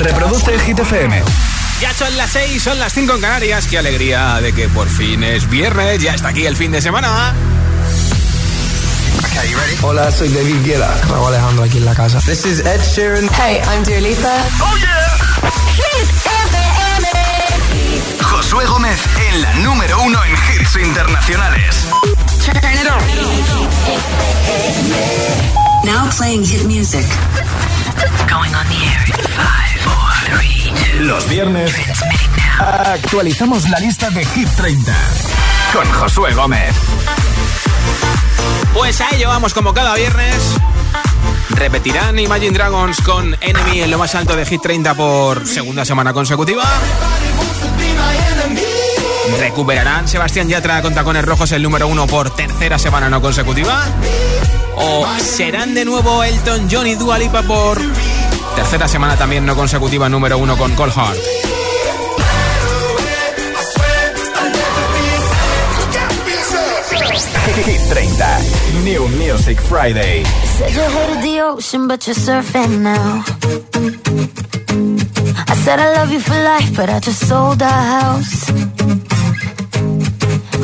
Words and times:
Reproduce 0.00 0.54
el 0.54 0.60
Hit 0.62 0.78
FM. 0.78 1.22
Ya 1.80 1.92
son 1.92 2.16
las 2.16 2.30
6, 2.30 2.62
son 2.62 2.78
las 2.78 2.92
5 2.94 3.16
en 3.16 3.20
Canarias. 3.20 3.66
Qué 3.66 3.76
alegría 3.78 4.40
de 4.40 4.54
que 4.54 4.68
por 4.68 4.88
fin 4.88 5.22
es 5.22 5.48
viernes. 5.48 6.02
Ya 6.02 6.14
está 6.14 6.28
aquí 6.28 6.46
el 6.46 6.56
fin 6.56 6.72
de 6.72 6.80
semana. 6.80 7.34
Okay, 9.18 9.50
you 9.50 9.58
ready? 9.58 9.76
Hola, 9.82 10.10
soy 10.10 10.30
David 10.30 10.64
Guetta. 10.64 10.90
Raúl 11.08 11.28
Alejandro 11.28 11.64
aquí 11.64 11.76
en 11.78 11.84
la 11.84 11.94
casa. 11.94 12.18
This 12.20 12.46
is 12.46 12.60
Ed 12.60 12.80
Sheeran. 12.80 13.28
Hey, 13.34 13.60
I'm 13.68 13.84
Dua 13.84 14.00
Lipa. 14.00 14.42
Oh 14.60 14.76
yeah. 14.78 15.18
Hit 15.76 16.08
FM. 16.24 17.08
Josué 18.22 18.64
Gómez 18.64 18.98
en 19.28 19.42
la 19.42 19.52
número 19.56 20.00
uno 20.02 20.18
en 20.24 20.32
hits 20.32 20.76
internacionales. 20.76 21.84
Turn 22.42 22.56
it 22.72 22.88
on. 22.90 23.02
Now 25.84 26.08
playing 26.16 26.44
hit 26.44 26.64
music. 26.64 27.04
Going 28.28 28.54
on 28.54 28.66
the 28.68 28.76
air 28.76 29.04
in 29.06 29.14
5, 29.14 29.80
4, 29.84 30.38
3, 30.38 30.98
2. 30.98 31.06
Los 31.06 31.28
viernes 31.28 31.74
actualizamos 32.58 33.68
la 33.68 33.78
lista 33.80 34.10
de 34.10 34.24
Hit 34.24 34.48
30 34.56 34.94
con 35.72 35.90
Josué 35.92 36.34
Gómez. 36.34 36.74
Pues 38.74 39.00
a 39.00 39.10
ello 39.14 39.28
vamos 39.28 39.54
como 39.54 39.74
cada 39.74 39.94
viernes. 39.94 40.56
Repetirán 41.50 42.18
Imagine 42.18 42.52
Dragons 42.52 43.00
con 43.00 43.36
Enemy 43.40 43.82
en 43.82 43.90
lo 43.90 43.98
más 43.98 44.14
alto 44.14 44.36
de 44.36 44.46
Hit 44.46 44.62
30 44.62 44.94
por 44.94 45.46
segunda 45.46 45.84
semana 45.84 46.12
consecutiva. 46.12 46.64
Recuperarán 49.40 50.06
Sebastián 50.06 50.50
Yatra 50.50 50.82
con 50.82 50.94
tacones 50.94 51.24
rojos 51.24 51.50
el 51.52 51.62
número 51.62 51.88
uno 51.88 52.06
por 52.06 52.28
tercera 52.28 52.78
semana 52.78 53.08
no 53.08 53.22
consecutiva. 53.22 53.86
O 54.76 55.06
serán 55.18 55.72
de 55.72 55.86
nuevo 55.86 56.22
Elton 56.22 56.68
John 56.70 56.86
y 56.86 56.94
Dua 56.94 57.18
Lipa 57.18 57.42
por 57.42 57.80
tercera 58.54 58.86
semana 58.86 59.16
también 59.16 59.46
no 59.46 59.56
consecutiva 59.56 60.10
número 60.10 60.36
uno 60.36 60.58
con 60.58 60.74
Cold 60.74 60.92
Heart. 60.92 61.18
Hit 67.64 67.80
30. 67.88 68.38
New 68.84 69.08
Music 69.08 69.58
Friday. 69.58 70.22
Said 70.58 70.74
you 70.74 70.82
hated 70.82 71.22
the 71.22 71.40
ocean, 71.40 71.88
but 71.88 72.06
you're 72.06 72.14
surfing 72.14 72.82
now. 72.82 73.24
I 75.48 75.54
said 75.64 75.80
I 75.80 75.94
love 75.94 76.12
you 76.12 76.20
for 76.20 76.34
life, 76.34 76.76
but 76.76 76.90
I 76.90 77.00
just 77.00 77.26
sold 77.26 77.62
our 77.62 77.68
house. 77.70 78.99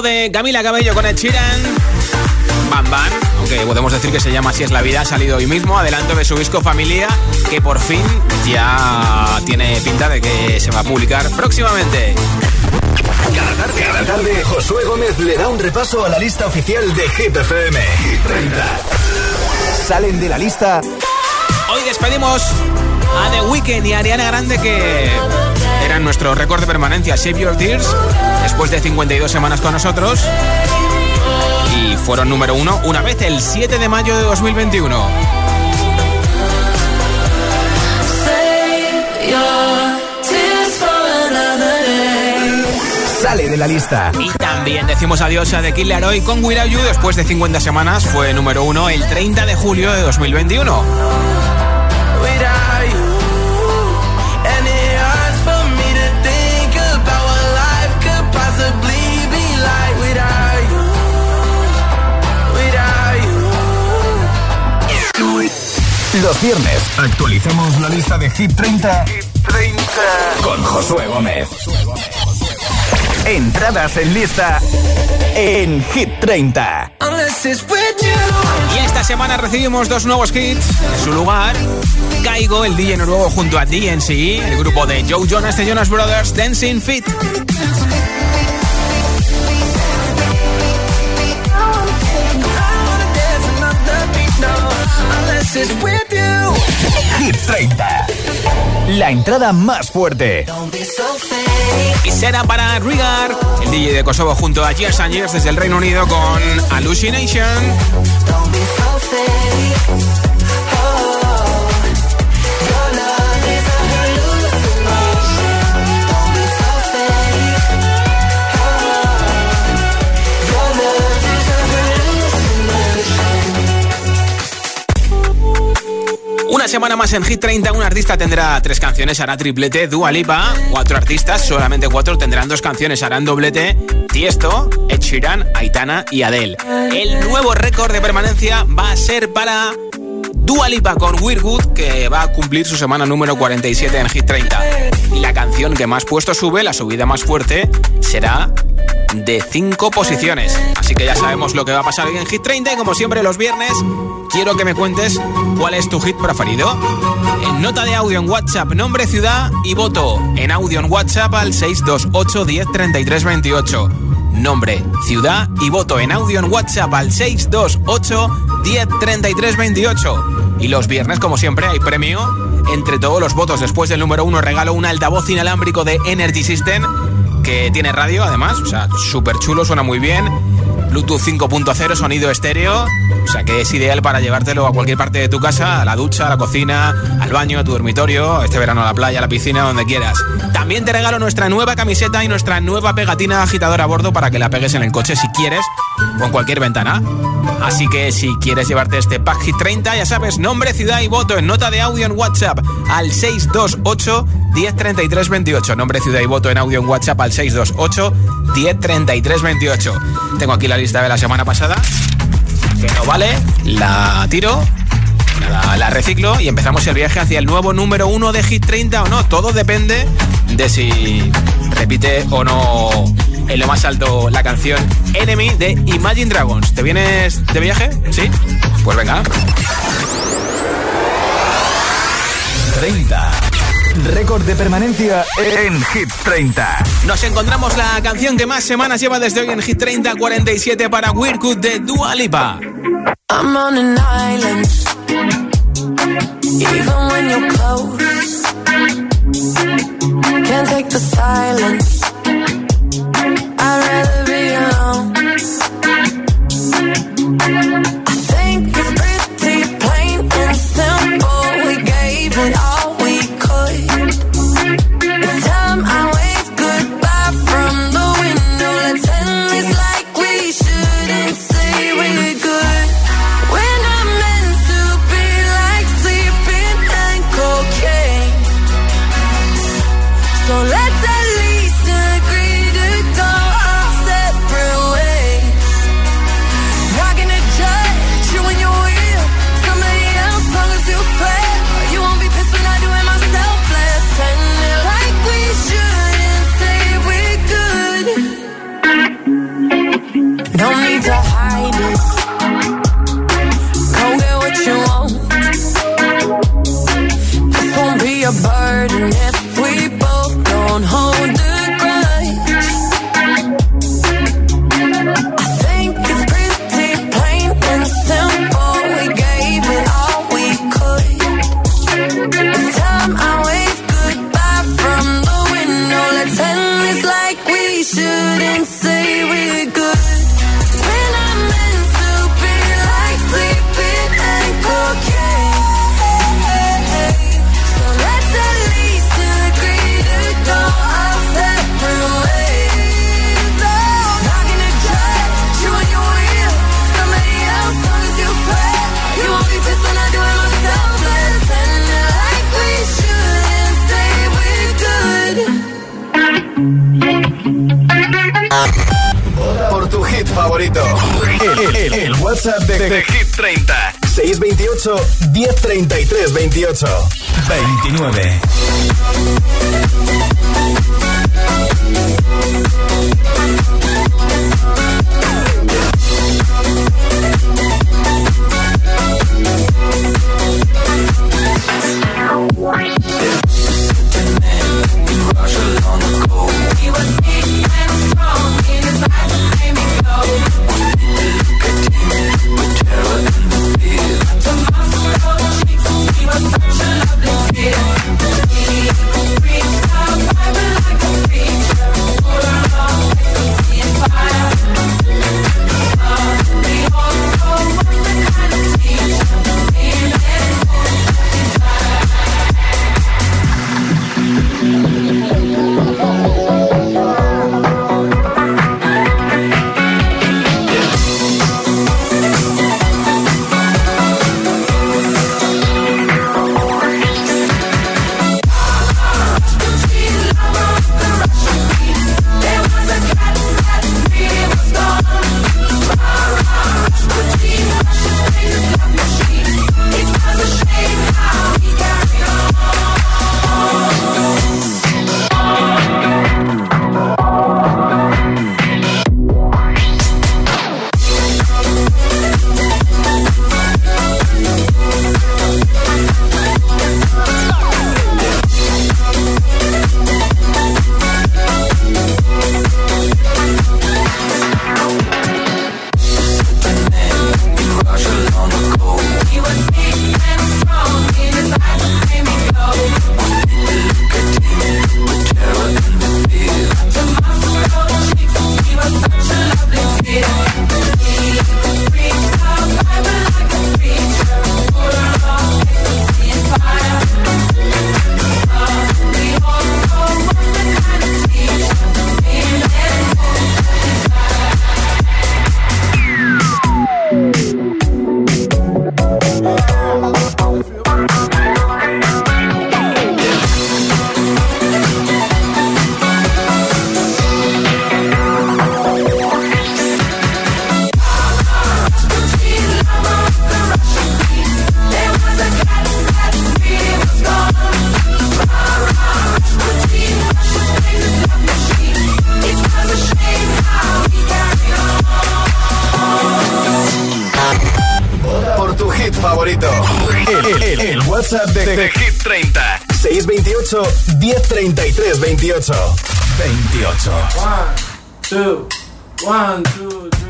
nuevo 0.00 0.16
de 0.16 0.30
Camila 0.30 0.62
Cabello 0.62 0.94
con 0.94 1.04
Ed 1.04 1.16
Sheeran. 1.16 1.62
Bam 2.70 2.90
Bam, 2.90 3.10
aunque 3.38 3.56
podemos 3.66 3.92
decir 3.92 4.12
que 4.12 4.20
se 4.20 4.30
llama 4.30 4.50
Así 4.50 4.62
es 4.62 4.70
la 4.70 4.82
vida, 4.82 5.00
ha 5.00 5.04
salido 5.04 5.36
hoy 5.36 5.46
mismo, 5.46 5.78
adelanto 5.78 6.14
de 6.14 6.24
su 6.24 6.36
disco 6.36 6.60
Familia, 6.60 7.08
que 7.48 7.60
por 7.60 7.78
fin 7.80 8.02
ya 8.46 9.40
tiene 9.44 9.80
pinta 9.80 10.08
de 10.08 10.20
que 10.20 10.60
se 10.60 10.70
va 10.70 10.80
a 10.80 10.84
publicar 10.84 11.28
próximamente. 11.30 12.14
Cada 13.34 13.54
tarde, 13.54 13.82
cada 13.82 14.04
tarde, 14.04 14.42
Josué 14.44 14.84
Gómez 14.84 15.18
le 15.18 15.36
da 15.36 15.48
un 15.48 15.58
repaso 15.58 16.04
a 16.04 16.08
la 16.08 16.18
lista 16.18 16.46
oficial 16.46 16.94
de 16.94 17.08
Hit 17.08 17.36
FM. 17.36 17.80
Hit 17.80 18.22
30. 18.26 18.78
Salen 19.86 20.20
de 20.20 20.28
la 20.28 20.38
lista 20.38 20.80
Hoy 21.72 21.82
despedimos 21.84 22.42
a 22.42 23.30
The 23.30 23.42
Weeknd 23.42 23.86
y 23.86 23.92
a 23.92 23.98
Ariana 23.98 24.24
Grande 24.24 24.58
que 24.58 25.10
eran 25.84 26.04
nuestro 26.04 26.34
récord 26.34 26.60
de 26.60 26.66
permanencia, 26.66 27.16
Save 27.16 27.40
Your 27.40 27.56
Tears, 27.56 27.86
después 28.50 28.72
de 28.72 28.80
52 28.80 29.30
semanas 29.30 29.60
con 29.60 29.72
nosotros. 29.72 30.28
Y 31.76 31.96
fueron 31.96 32.28
número 32.28 32.56
uno 32.56 32.80
una 32.82 33.00
vez 33.00 33.22
el 33.22 33.40
7 33.40 33.78
de 33.78 33.88
mayo 33.88 34.16
de 34.16 34.24
2021. 34.24 35.06
Sale 43.20 43.48
de 43.48 43.56
la 43.56 43.68
lista. 43.68 44.10
Y 44.18 44.30
también 44.30 44.88
decimos 44.88 45.20
adiós 45.20 45.54
a 45.54 45.62
The 45.62 45.72
Killer 45.72 46.04
hoy 46.04 46.20
con 46.20 46.44
Without 46.44 46.70
You 46.70 46.80
después 46.80 47.14
de 47.14 47.22
50 47.22 47.60
semanas. 47.60 48.04
Fue 48.04 48.34
número 48.34 48.64
uno 48.64 48.88
el 48.88 49.06
30 49.06 49.46
de 49.46 49.54
julio 49.54 49.92
de 49.92 50.02
2021. 50.02 51.29
Los 66.22 66.42
viernes 66.42 66.82
actualizamos 66.98 67.80
la 67.80 67.88
lista 67.88 68.18
de 68.18 68.28
Hit 68.30 68.54
30, 68.54 69.04
con 70.42 70.62
Josué 70.62 71.06
Gómez. 71.06 71.48
Entradas 73.24 73.96
en 73.96 74.12
lista 74.12 74.60
en 75.34 75.82
Hit 75.92 76.10
30. 76.20 76.92
Y 78.74 78.78
esta 78.84 79.02
semana 79.02 79.38
recibimos 79.38 79.88
dos 79.88 80.04
nuevos 80.04 80.34
hits. 80.34 80.66
En 80.92 81.04
su 81.04 81.12
lugar, 81.12 81.56
Caigo, 82.22 82.64
el 82.64 82.76
DJ 82.76 82.98
nuevo 82.98 83.30
junto 83.30 83.58
a 83.58 83.64
DNC, 83.64 84.10
el 84.10 84.58
grupo 84.58 84.86
de 84.86 85.04
Joe 85.08 85.26
Jonas 85.26 85.56
de 85.56 85.66
Jonas 85.66 85.88
Brothers, 85.88 86.34
Dancing 86.34 86.80
Fit. 86.80 87.06
Hit 97.18 97.36
30. 97.44 98.06
La 98.90 99.10
entrada 99.10 99.52
más 99.52 99.90
fuerte. 99.90 100.46
Y 102.04 102.10
será 102.12 102.44
para 102.44 102.78
Rigar, 102.78 103.36
el 103.64 103.70
DJ 103.72 103.94
de 103.94 104.04
Kosovo 104.04 104.36
junto 104.36 104.64
a 104.64 104.70
Years 104.70 105.00
and 105.00 105.12
Years 105.12 105.32
desde 105.32 105.48
el 105.48 105.56
Reino 105.56 105.78
Unido 105.78 106.06
con 106.06 106.40
Hallucination. 106.70 107.48
Una 126.60 126.68
semana 126.68 126.94
más 126.94 127.10
en 127.14 127.24
Hit 127.24 127.40
30, 127.40 127.72
un 127.72 127.82
artista 127.82 128.18
tendrá 128.18 128.60
tres 128.60 128.78
canciones, 128.78 129.18
hará 129.18 129.34
triplete, 129.34 129.88
Dua 129.88 130.12
Lipa, 130.12 130.52
cuatro 130.70 130.98
artistas, 130.98 131.42
solamente 131.42 131.88
cuatro 131.88 132.18
tendrán 132.18 132.48
dos 132.48 132.60
canciones, 132.60 133.02
harán 133.02 133.24
doblete, 133.24 133.78
Tiesto, 134.12 134.68
Ed 134.90 135.00
Sheeran, 135.00 135.48
Aitana 135.54 136.04
y 136.10 136.20
Adele. 136.20 136.58
El 136.94 137.18
nuevo 137.20 137.54
récord 137.54 137.90
de 137.92 138.02
permanencia 138.02 138.64
va 138.64 138.92
a 138.92 138.96
ser 138.98 139.32
para 139.32 139.72
Dua 140.34 140.68
Lipa 140.68 140.96
con 140.96 141.22
Weird 141.22 141.40
Good, 141.40 141.72
que 141.72 142.10
va 142.10 142.24
a 142.24 142.32
cumplir 142.32 142.66
su 142.66 142.76
semana 142.76 143.06
número 143.06 143.36
47 143.36 143.98
en 143.98 144.08
Hit 144.10 144.26
30. 144.26 144.89
Y 145.12 145.20
la 145.20 145.32
canción 145.32 145.74
que 145.74 145.86
más 145.86 146.04
puesto 146.04 146.34
sube, 146.34 146.62
la 146.62 146.72
subida 146.72 147.06
más 147.06 147.24
fuerte, 147.24 147.70
será 148.00 148.52
de 149.14 149.42
5 149.42 149.90
posiciones. 149.90 150.58
Así 150.76 150.94
que 150.94 151.04
ya 151.04 151.16
sabemos 151.16 151.54
lo 151.54 151.64
que 151.64 151.72
va 151.72 151.80
a 151.80 151.84
pasar 151.84 152.08
en 152.08 152.26
Hit 152.26 152.42
30 152.42 152.72
y 152.72 152.76
como 152.76 152.94
siempre 152.94 153.22
los 153.22 153.36
viernes 153.36 153.72
quiero 154.30 154.56
que 154.56 154.64
me 154.64 154.74
cuentes 154.74 155.20
cuál 155.58 155.74
es 155.74 155.88
tu 155.88 156.00
hit 156.00 156.16
preferido. 156.16 156.76
En 157.48 157.60
nota 157.60 157.84
de 157.84 157.94
audio 157.94 158.20
en 158.20 158.28
WhatsApp, 158.28 158.72
nombre, 158.72 159.06
ciudad 159.06 159.50
y 159.64 159.74
voto. 159.74 160.20
En 160.36 160.50
audio 160.50 160.80
en 160.80 160.90
WhatsApp 160.90 161.34
al 161.34 161.52
628 161.52 162.44
10 162.44 162.66
33 162.72 163.24
28. 163.24 163.88
Nombre, 164.32 164.82
ciudad 165.06 165.48
y 165.60 165.70
voto 165.70 165.98
en 165.98 166.12
audio 166.12 166.38
en 166.38 166.50
WhatsApp 166.50 166.94
al 166.94 167.12
628 167.12 168.62
10 168.64 168.88
33 169.00 169.56
28. 169.56 170.24
Y 170.60 170.68
los 170.68 170.86
viernes, 170.86 171.18
como 171.18 171.36
siempre, 171.36 171.66
hay 171.66 171.80
premio. 171.80 172.49
Entre 172.72 172.98
todos 172.98 173.20
los 173.20 173.34
votos 173.34 173.60
después 173.60 173.90
del 173.90 174.00
número 174.00 174.24
uno 174.24 174.40
regalo 174.40 174.72
un 174.72 174.84
altavoz 174.84 175.28
inalámbrico 175.28 175.84
de 175.84 175.98
Energy 176.06 176.44
System 176.44 176.84
que 177.42 177.70
tiene 177.72 177.90
radio 177.90 178.22
además, 178.22 178.60
o 178.60 178.66
sea, 178.66 178.88
súper 179.10 179.36
chulo, 179.38 179.64
suena 179.64 179.82
muy 179.82 179.98
bien. 179.98 180.24
Bluetooth 180.90 181.20
5.0, 181.20 181.94
sonido 181.94 182.30
estéreo, 182.30 182.84
o 182.84 183.28
sea 183.28 183.44
que 183.44 183.60
es 183.60 183.72
ideal 183.72 184.02
para 184.02 184.20
llevártelo 184.20 184.66
a 184.66 184.72
cualquier 184.72 184.98
parte 184.98 185.18
de 185.18 185.28
tu 185.28 185.38
casa, 185.38 185.80
a 185.80 185.84
la 185.84 185.94
ducha, 185.94 186.26
a 186.26 186.30
la 186.30 186.36
cocina, 186.36 186.94
al 187.20 187.30
baño, 187.30 187.60
a 187.60 187.64
tu 187.64 187.72
dormitorio, 187.72 188.42
este 188.42 188.58
verano 188.58 188.82
a 188.82 188.86
la 188.86 188.94
playa, 188.94 189.18
a 189.18 189.22
la 189.22 189.28
piscina, 189.28 189.62
donde 189.62 189.84
quieras. 189.84 190.18
También 190.52 190.84
te 190.84 190.92
regalo 190.92 191.20
nuestra 191.20 191.48
nueva 191.48 191.76
camiseta 191.76 192.24
y 192.24 192.28
nuestra 192.28 192.60
nueva 192.60 192.94
pegatina 192.94 193.42
agitadora 193.42 193.84
a 193.84 193.86
bordo 193.86 194.12
para 194.12 194.30
que 194.30 194.40
la 194.40 194.50
pegues 194.50 194.74
en 194.74 194.82
el 194.82 194.90
coche 194.90 195.14
si 195.14 195.28
quieres 195.28 195.64
o 196.20 196.24
en 196.24 196.32
cualquier 196.32 196.60
ventana. 196.60 197.02
Así 197.62 197.88
que 197.88 198.10
si 198.12 198.34
quieres 198.36 198.68
llevarte 198.68 198.98
este 198.98 199.20
Pack 199.20 199.42
Hit 199.42 199.56
30, 199.58 199.96
ya 199.96 200.06
sabes, 200.06 200.38
nombre, 200.38 200.72
ciudad 200.72 201.00
y 201.00 201.08
voto 201.08 201.38
en 201.38 201.46
nota 201.46 201.70
de 201.70 201.80
audio 201.80 202.06
en 202.06 202.12
WhatsApp 202.12 202.58
al 202.90 203.12
628 203.12 204.26
1033 204.54 205.28
28. 205.28 205.76
Nombre, 205.76 206.00
ciudad 206.00 206.20
y 206.20 206.26
voto 206.26 206.50
en 206.50 206.58
audio 206.58 206.80
en 206.80 206.86
WhatsApp 206.86 207.20
al 207.20 207.32
628 207.32 208.12
1033 208.54 209.42
28. 209.42 209.94
Tengo 210.38 210.52
aquí 210.52 210.68
la 210.68 210.76
lista 210.76 211.02
de 211.02 211.08
la 211.08 211.18
semana 211.18 211.44
pasada. 211.44 211.76
Que 212.80 212.86
no 212.94 213.04
vale, 213.04 213.28
la 213.64 214.26
tiro, 214.30 214.62
la, 215.50 215.90
reciclo 215.90 216.40
y 216.40 216.48
empezamos 216.48 216.86
el 216.86 216.94
viaje 216.94 217.20
hacia 217.20 217.38
el 217.38 217.44
nuevo 217.44 217.72
número 217.72 218.06
uno 218.08 218.32
de 218.32 218.42
Hit 218.42 218.64
30 218.64 219.02
o 219.02 219.08
no. 219.08 219.24
Todo 219.26 219.52
depende 219.52 220.06
de 220.48 220.68
si 220.68 221.30
repite 221.76 222.24
o 222.30 222.42
no 222.42 223.04
en 223.50 223.58
lo 223.58 223.66
más 223.66 223.84
alto 223.84 224.30
la 224.30 224.42
canción 224.42 224.78
Enemy 225.14 225.50
de 225.50 225.70
Imagine 225.86 226.26
Dragons. 226.26 226.72
¿Te 226.72 226.82
vienes 226.82 227.44
de 227.46 227.60
viaje? 227.60 227.90
¿Sí? 228.10 228.30
Pues 228.84 228.96
venga. 228.96 229.22
30. 232.74 233.30
Récord 234.14 234.42
de 234.42 234.54
permanencia 234.54 235.24
en 235.36 235.82
Hit 235.82 236.08
30. 236.24 236.84
Nos 237.06 237.24
encontramos 237.24 237.76
la 237.76 238.00
canción 238.02 238.36
que 238.36 238.46
más 238.46 238.62
semanas 238.62 239.00
lleva 239.00 239.18
desde 239.18 239.40
hoy 239.40 239.50
en 239.50 239.60
Hit 239.60 239.78
30 239.78 240.14
47 240.14 240.88
para 240.88 241.10
Weird 241.10 241.40
Good 241.40 241.58
de 241.58 241.80
Dua 241.80 242.14
Lipa. 242.14 242.60
I'm 243.30 243.56
on 243.56 243.76
an 243.76 243.98
island. 243.98 244.66
Even 246.44 247.08
when 247.10 247.30
you're 247.30 247.48
close, 247.48 248.42
can't 250.46 250.68
take 250.68 250.88
the 250.88 251.00
silence. 251.00 252.09
I'd 253.62 253.78
rather 253.86 254.24
be 254.24 254.40
alone. 257.94 257.99
29. 367.90 368.19
el, 530.38 530.62
el, 530.62 530.80
el 530.80 531.00
WhatsApp 531.08 531.48
de, 531.50 531.66
de, 531.66 531.76
de, 531.76 531.90
Hit 531.90 532.22
30. 532.22 532.80
628 533.00 533.82
1033 534.18 535.20
28. 535.20 535.96
28. 536.38 537.12
1, 538.30 538.44
2, 538.44 538.66
1, 539.24 539.62
2, 539.78 540.10
3. 540.10 540.29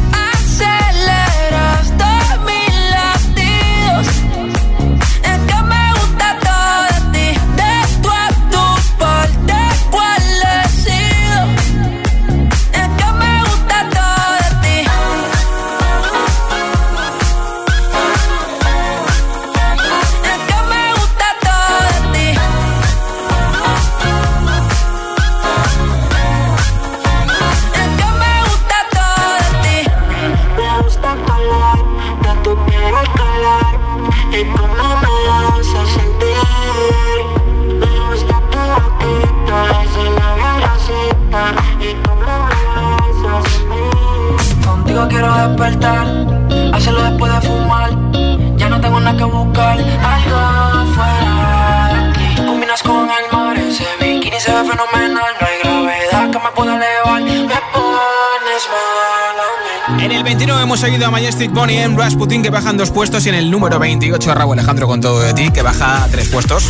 Hemos 60.71 60.79
seguido 60.79 61.07
a 61.07 61.11
Majestic 61.11 61.51
Bonnie 61.51 61.83
en 61.83 61.97
Rasputin 61.97 62.41
que 62.41 62.49
bajan 62.49 62.77
dos 62.77 62.91
puestos 62.91 63.25
y 63.25 63.29
en 63.29 63.35
el 63.35 63.51
número 63.51 63.77
28 63.77 64.31
a 64.31 64.35
Raúl 64.35 64.57
Alejandro 64.57 64.87
con 64.87 65.01
todo 65.01 65.19
de 65.19 65.33
ti 65.33 65.51
que 65.51 65.61
baja 65.61 66.07
tres 66.09 66.29
puestos. 66.29 66.63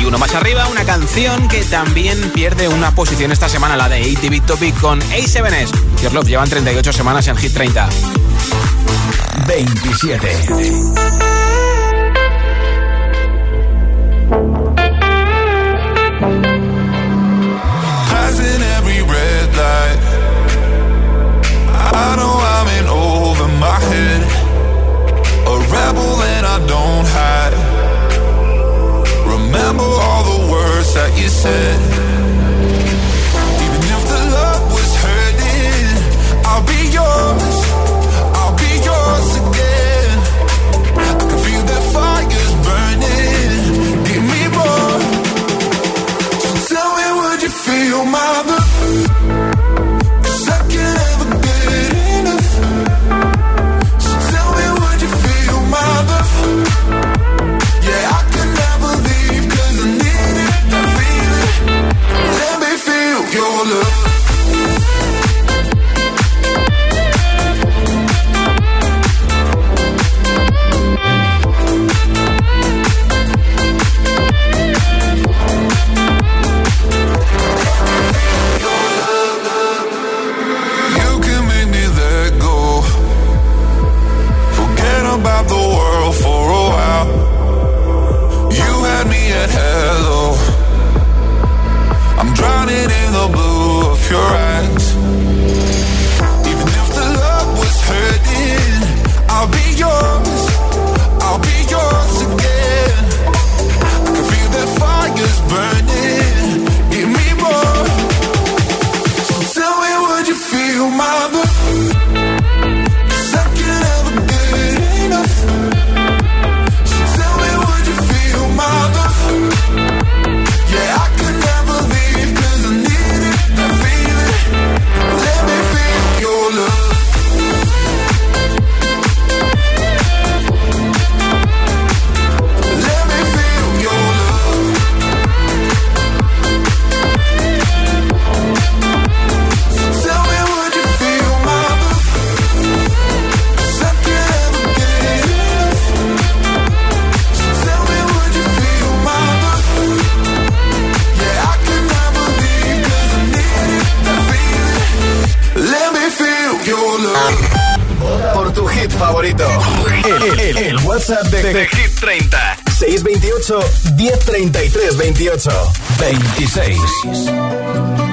Y 0.00 0.04
uno 0.06 0.18
más 0.18 0.34
arriba, 0.34 0.66
una 0.66 0.82
canción 0.82 1.46
que 1.46 1.62
también 1.62 2.18
pierde 2.34 2.66
una 2.66 2.90
posición 2.92 3.30
esta 3.30 3.48
semana, 3.48 3.76
la 3.76 3.88
de 3.88 4.00
ATV 4.00 4.44
Topic 4.44 4.76
con 4.80 5.00
A7S. 5.02 5.70
Your 6.02 6.14
Love 6.14 6.26
llevan 6.26 6.50
38 6.50 6.92
semanas 6.92 7.28
en 7.28 7.36
Hit 7.36 7.52
30. 7.54 7.88
27. 9.46 10.28
28 165.44 166.38
26 166.46 168.03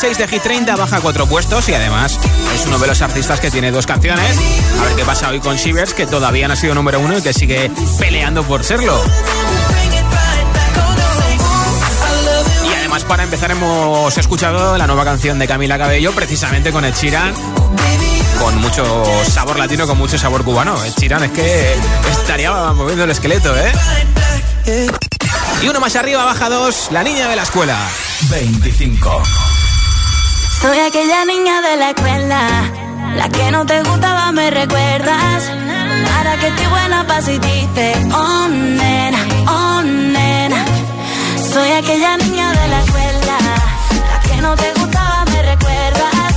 36 0.00 0.18
de 0.18 0.38
G30 0.38 0.76
baja 0.76 1.00
cuatro 1.00 1.26
puestos 1.26 1.68
y 1.68 1.74
además 1.74 2.20
es 2.54 2.66
uno 2.66 2.78
de 2.78 2.86
los 2.86 3.02
artistas 3.02 3.40
que 3.40 3.50
tiene 3.50 3.72
dos 3.72 3.84
canciones. 3.84 4.38
A 4.80 4.84
ver 4.84 4.94
qué 4.94 5.04
pasa 5.04 5.28
hoy 5.28 5.40
con 5.40 5.56
Shivers, 5.56 5.92
que 5.92 6.06
todavía 6.06 6.46
no 6.46 6.54
ha 6.54 6.56
sido 6.56 6.72
número 6.74 7.00
uno 7.00 7.18
y 7.18 7.22
que 7.22 7.32
sigue 7.32 7.68
peleando 7.98 8.44
por 8.44 8.62
serlo. 8.62 9.02
Y 12.64 12.74
además 12.74 13.02
para 13.04 13.24
empezar 13.24 13.50
hemos 13.50 14.16
escuchado 14.16 14.78
la 14.78 14.86
nueva 14.86 15.04
canción 15.04 15.36
de 15.40 15.48
Camila 15.48 15.76
Cabello, 15.78 16.12
precisamente 16.12 16.70
con 16.70 16.84
el 16.84 16.92
Sheeran 16.92 17.34
con 18.38 18.56
mucho 18.60 19.04
sabor 19.28 19.58
latino, 19.58 19.84
con 19.88 19.98
mucho 19.98 20.16
sabor 20.16 20.44
cubano. 20.44 20.80
El 20.84 20.94
Chirán 20.94 21.24
es 21.24 21.32
que 21.32 21.74
estaría 22.12 22.52
moviendo 22.72 23.02
el 23.02 23.10
esqueleto, 23.10 23.52
¿eh? 23.56 23.72
Y 25.60 25.68
uno 25.68 25.80
más 25.80 25.96
arriba, 25.96 26.24
baja 26.24 26.48
dos, 26.48 26.88
la 26.92 27.02
niña 27.02 27.26
de 27.28 27.34
la 27.34 27.42
escuela. 27.42 27.76
25. 28.30 29.22
Soy 30.60 30.76
aquella 30.76 31.24
niña 31.24 31.60
de 31.60 31.76
la 31.76 31.90
escuela, 31.90 32.40
la 33.14 33.28
que 33.28 33.48
no 33.52 33.64
te 33.64 33.80
gustaba, 33.80 34.32
me 34.32 34.50
recuerdas. 34.50 35.50
Para 36.08 36.36
que 36.36 36.48
estoy 36.48 36.66
buena 36.66 37.06
pa' 37.06 37.22
si 37.22 37.38
dices, 37.38 37.96
oh 38.12 38.48
oh 39.46 39.82
nena. 39.82 40.64
Soy 41.52 41.70
aquella 41.70 42.16
niña 42.16 42.50
de 42.50 42.68
la 42.68 42.80
escuela, 42.82 43.38
la 44.10 44.20
que 44.28 44.36
no 44.42 44.56
te 44.56 44.72
gustaba, 44.72 45.24
me 45.26 45.42
recuerdas. 45.42 46.34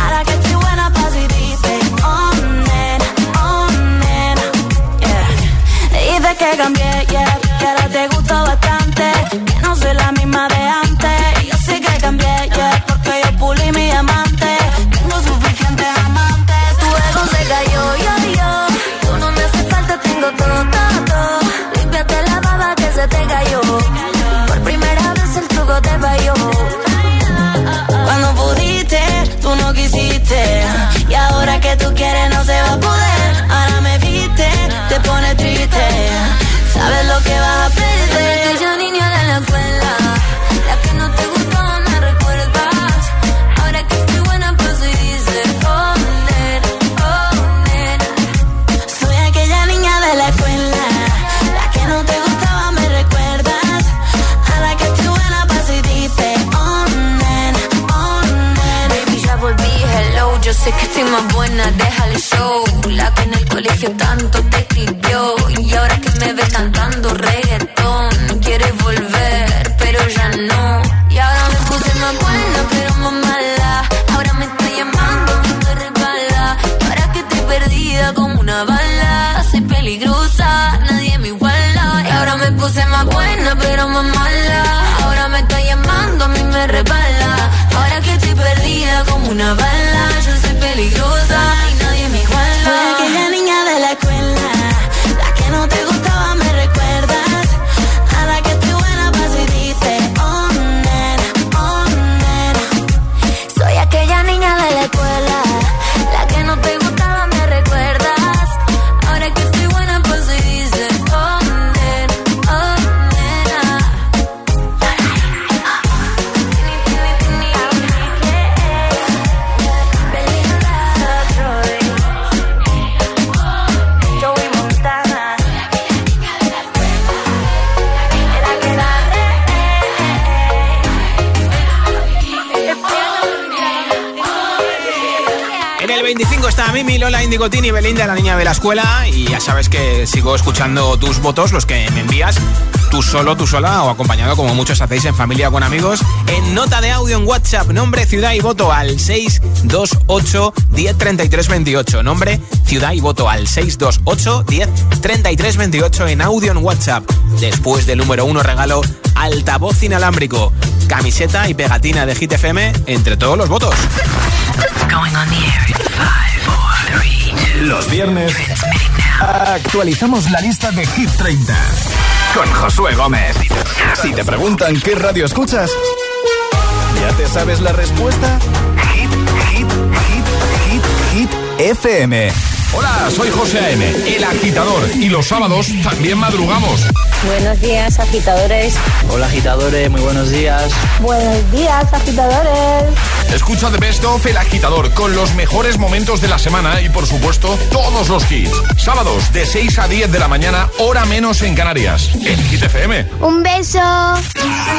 Ahora 0.00 0.24
que 0.24 0.32
estoy 0.32 0.54
buena 0.54 0.90
pa' 0.90 1.10
si 1.10 1.26
dices, 1.38 1.82
oh 2.02 2.34
nena, 2.68 3.08
oh 3.40 3.70
nena. 4.02 4.46
Yeah. 4.98 6.34
Que 6.34 6.56
cambié, 6.56 7.06
yeah, 7.08 7.38
que 7.58 7.66
ahora 7.66 7.88
te 7.88 8.08
gusto 8.08 8.34
bastante. 8.34 8.83
Mimi, 136.74 136.98
Lola, 136.98 137.22
Indigotini, 137.22 137.70
Belinda, 137.70 138.04
la 138.04 138.16
niña 138.16 138.36
de 138.36 138.44
la 138.44 138.50
escuela. 138.50 139.06
Y 139.06 139.28
ya 139.28 139.38
sabes 139.38 139.68
que 139.68 140.08
sigo 140.08 140.34
escuchando 140.34 140.98
tus 140.98 141.20
votos, 141.20 141.52
los 141.52 141.66
que 141.66 141.88
me 141.92 142.00
envías. 142.00 142.34
Tú 142.90 143.00
solo, 143.00 143.36
tú 143.36 143.46
sola 143.46 143.84
o 143.84 143.90
acompañado, 143.90 144.34
como 144.34 144.56
muchos 144.56 144.80
hacéis 144.80 145.04
en 145.04 145.14
familia 145.14 145.50
o 145.50 145.52
con 145.52 145.62
amigos. 145.62 146.00
En 146.26 146.52
nota 146.52 146.80
de 146.80 146.90
audio 146.90 147.16
en 147.16 147.28
WhatsApp, 147.28 147.68
nombre, 147.68 148.06
ciudad 148.06 148.32
y 148.32 148.40
voto 148.40 148.72
al 148.72 148.98
628 148.98 150.52
103328. 150.72 152.02
Nombre, 152.02 152.40
ciudad 152.64 152.90
y 152.90 153.00
voto 153.00 153.30
al 153.30 153.46
628 153.46 154.44
103328 154.44 156.08
en 156.08 156.22
audio 156.22 156.50
en 156.50 156.58
WhatsApp. 156.58 157.08
Después 157.38 157.86
del 157.86 157.98
número 157.98 158.24
uno 158.24 158.42
regalo 158.42 158.80
altavoz 159.14 159.80
inalámbrico, 159.84 160.52
camiseta 160.86 161.48
y 161.48 161.54
pegatina 161.54 162.06
de 162.06 162.14
Hit 162.14 162.32
FM 162.32 162.72
entre 162.86 163.16
todos 163.16 163.36
los 163.36 163.48
votos. 163.48 163.74
Los 167.62 167.90
viernes 167.90 168.34
actualizamos 169.20 170.30
la 170.30 170.40
lista 170.40 170.70
de 170.72 170.86
Hit 170.86 171.10
30 171.10 171.54
con 172.34 172.52
Josué 172.52 172.94
Gómez. 172.94 173.36
Si 174.00 174.12
te 174.12 174.24
preguntan 174.24 174.80
qué 174.80 174.94
radio 174.94 175.24
escuchas, 175.24 175.70
¿ya 177.00 177.16
te 177.16 177.26
sabes 177.28 177.60
la 177.60 177.72
respuesta? 177.72 178.38
Hit, 178.92 179.10
hit, 179.50 179.66
hit, 180.08 180.24
hit, 180.68 180.82
hit, 181.12 181.30
FM. 181.58 182.53
Hola, 182.76 183.10
soy 183.10 183.30
José 183.30 183.58
A.M., 183.60 183.84
el 184.16 184.24
agitador, 184.24 184.90
y 184.96 185.08
los 185.08 185.26
sábados 185.28 185.68
también 185.82 186.18
madrugamos. 186.18 186.80
Buenos 187.26 187.60
días, 187.60 187.98
agitadores. 187.98 188.74
Hola 189.10 189.26
agitadores, 189.26 189.90
muy 189.90 190.00
buenos 190.00 190.30
días. 190.30 190.70
Buenos 191.00 191.50
días, 191.52 191.92
agitadores. 191.92 192.84
Escucha 193.32 193.70
The 193.70 193.78
Best 193.78 194.04
of 194.04 194.24
El 194.26 194.36
Agitador 194.36 194.92
con 194.92 195.14
los 195.14 195.34
mejores 195.34 195.78
momentos 195.78 196.20
de 196.20 196.28
la 196.28 196.38
semana 196.38 196.80
y, 196.80 196.88
por 196.88 197.06
supuesto, 197.06 197.58
todos 197.70 198.08
los 198.08 198.30
hits. 198.30 198.50
Sábados 198.76 199.32
de 199.32 199.46
6 199.46 199.78
a 199.78 199.88
10 199.88 200.12
de 200.12 200.18
la 200.18 200.28
mañana, 200.28 200.68
hora 200.78 201.04
menos 201.04 201.42
en 201.42 201.54
Canarias. 201.54 202.10
En 202.14 202.38
Hit 202.44 202.62
FM. 202.62 203.06
Un 203.20 203.42
beso. 203.42 203.80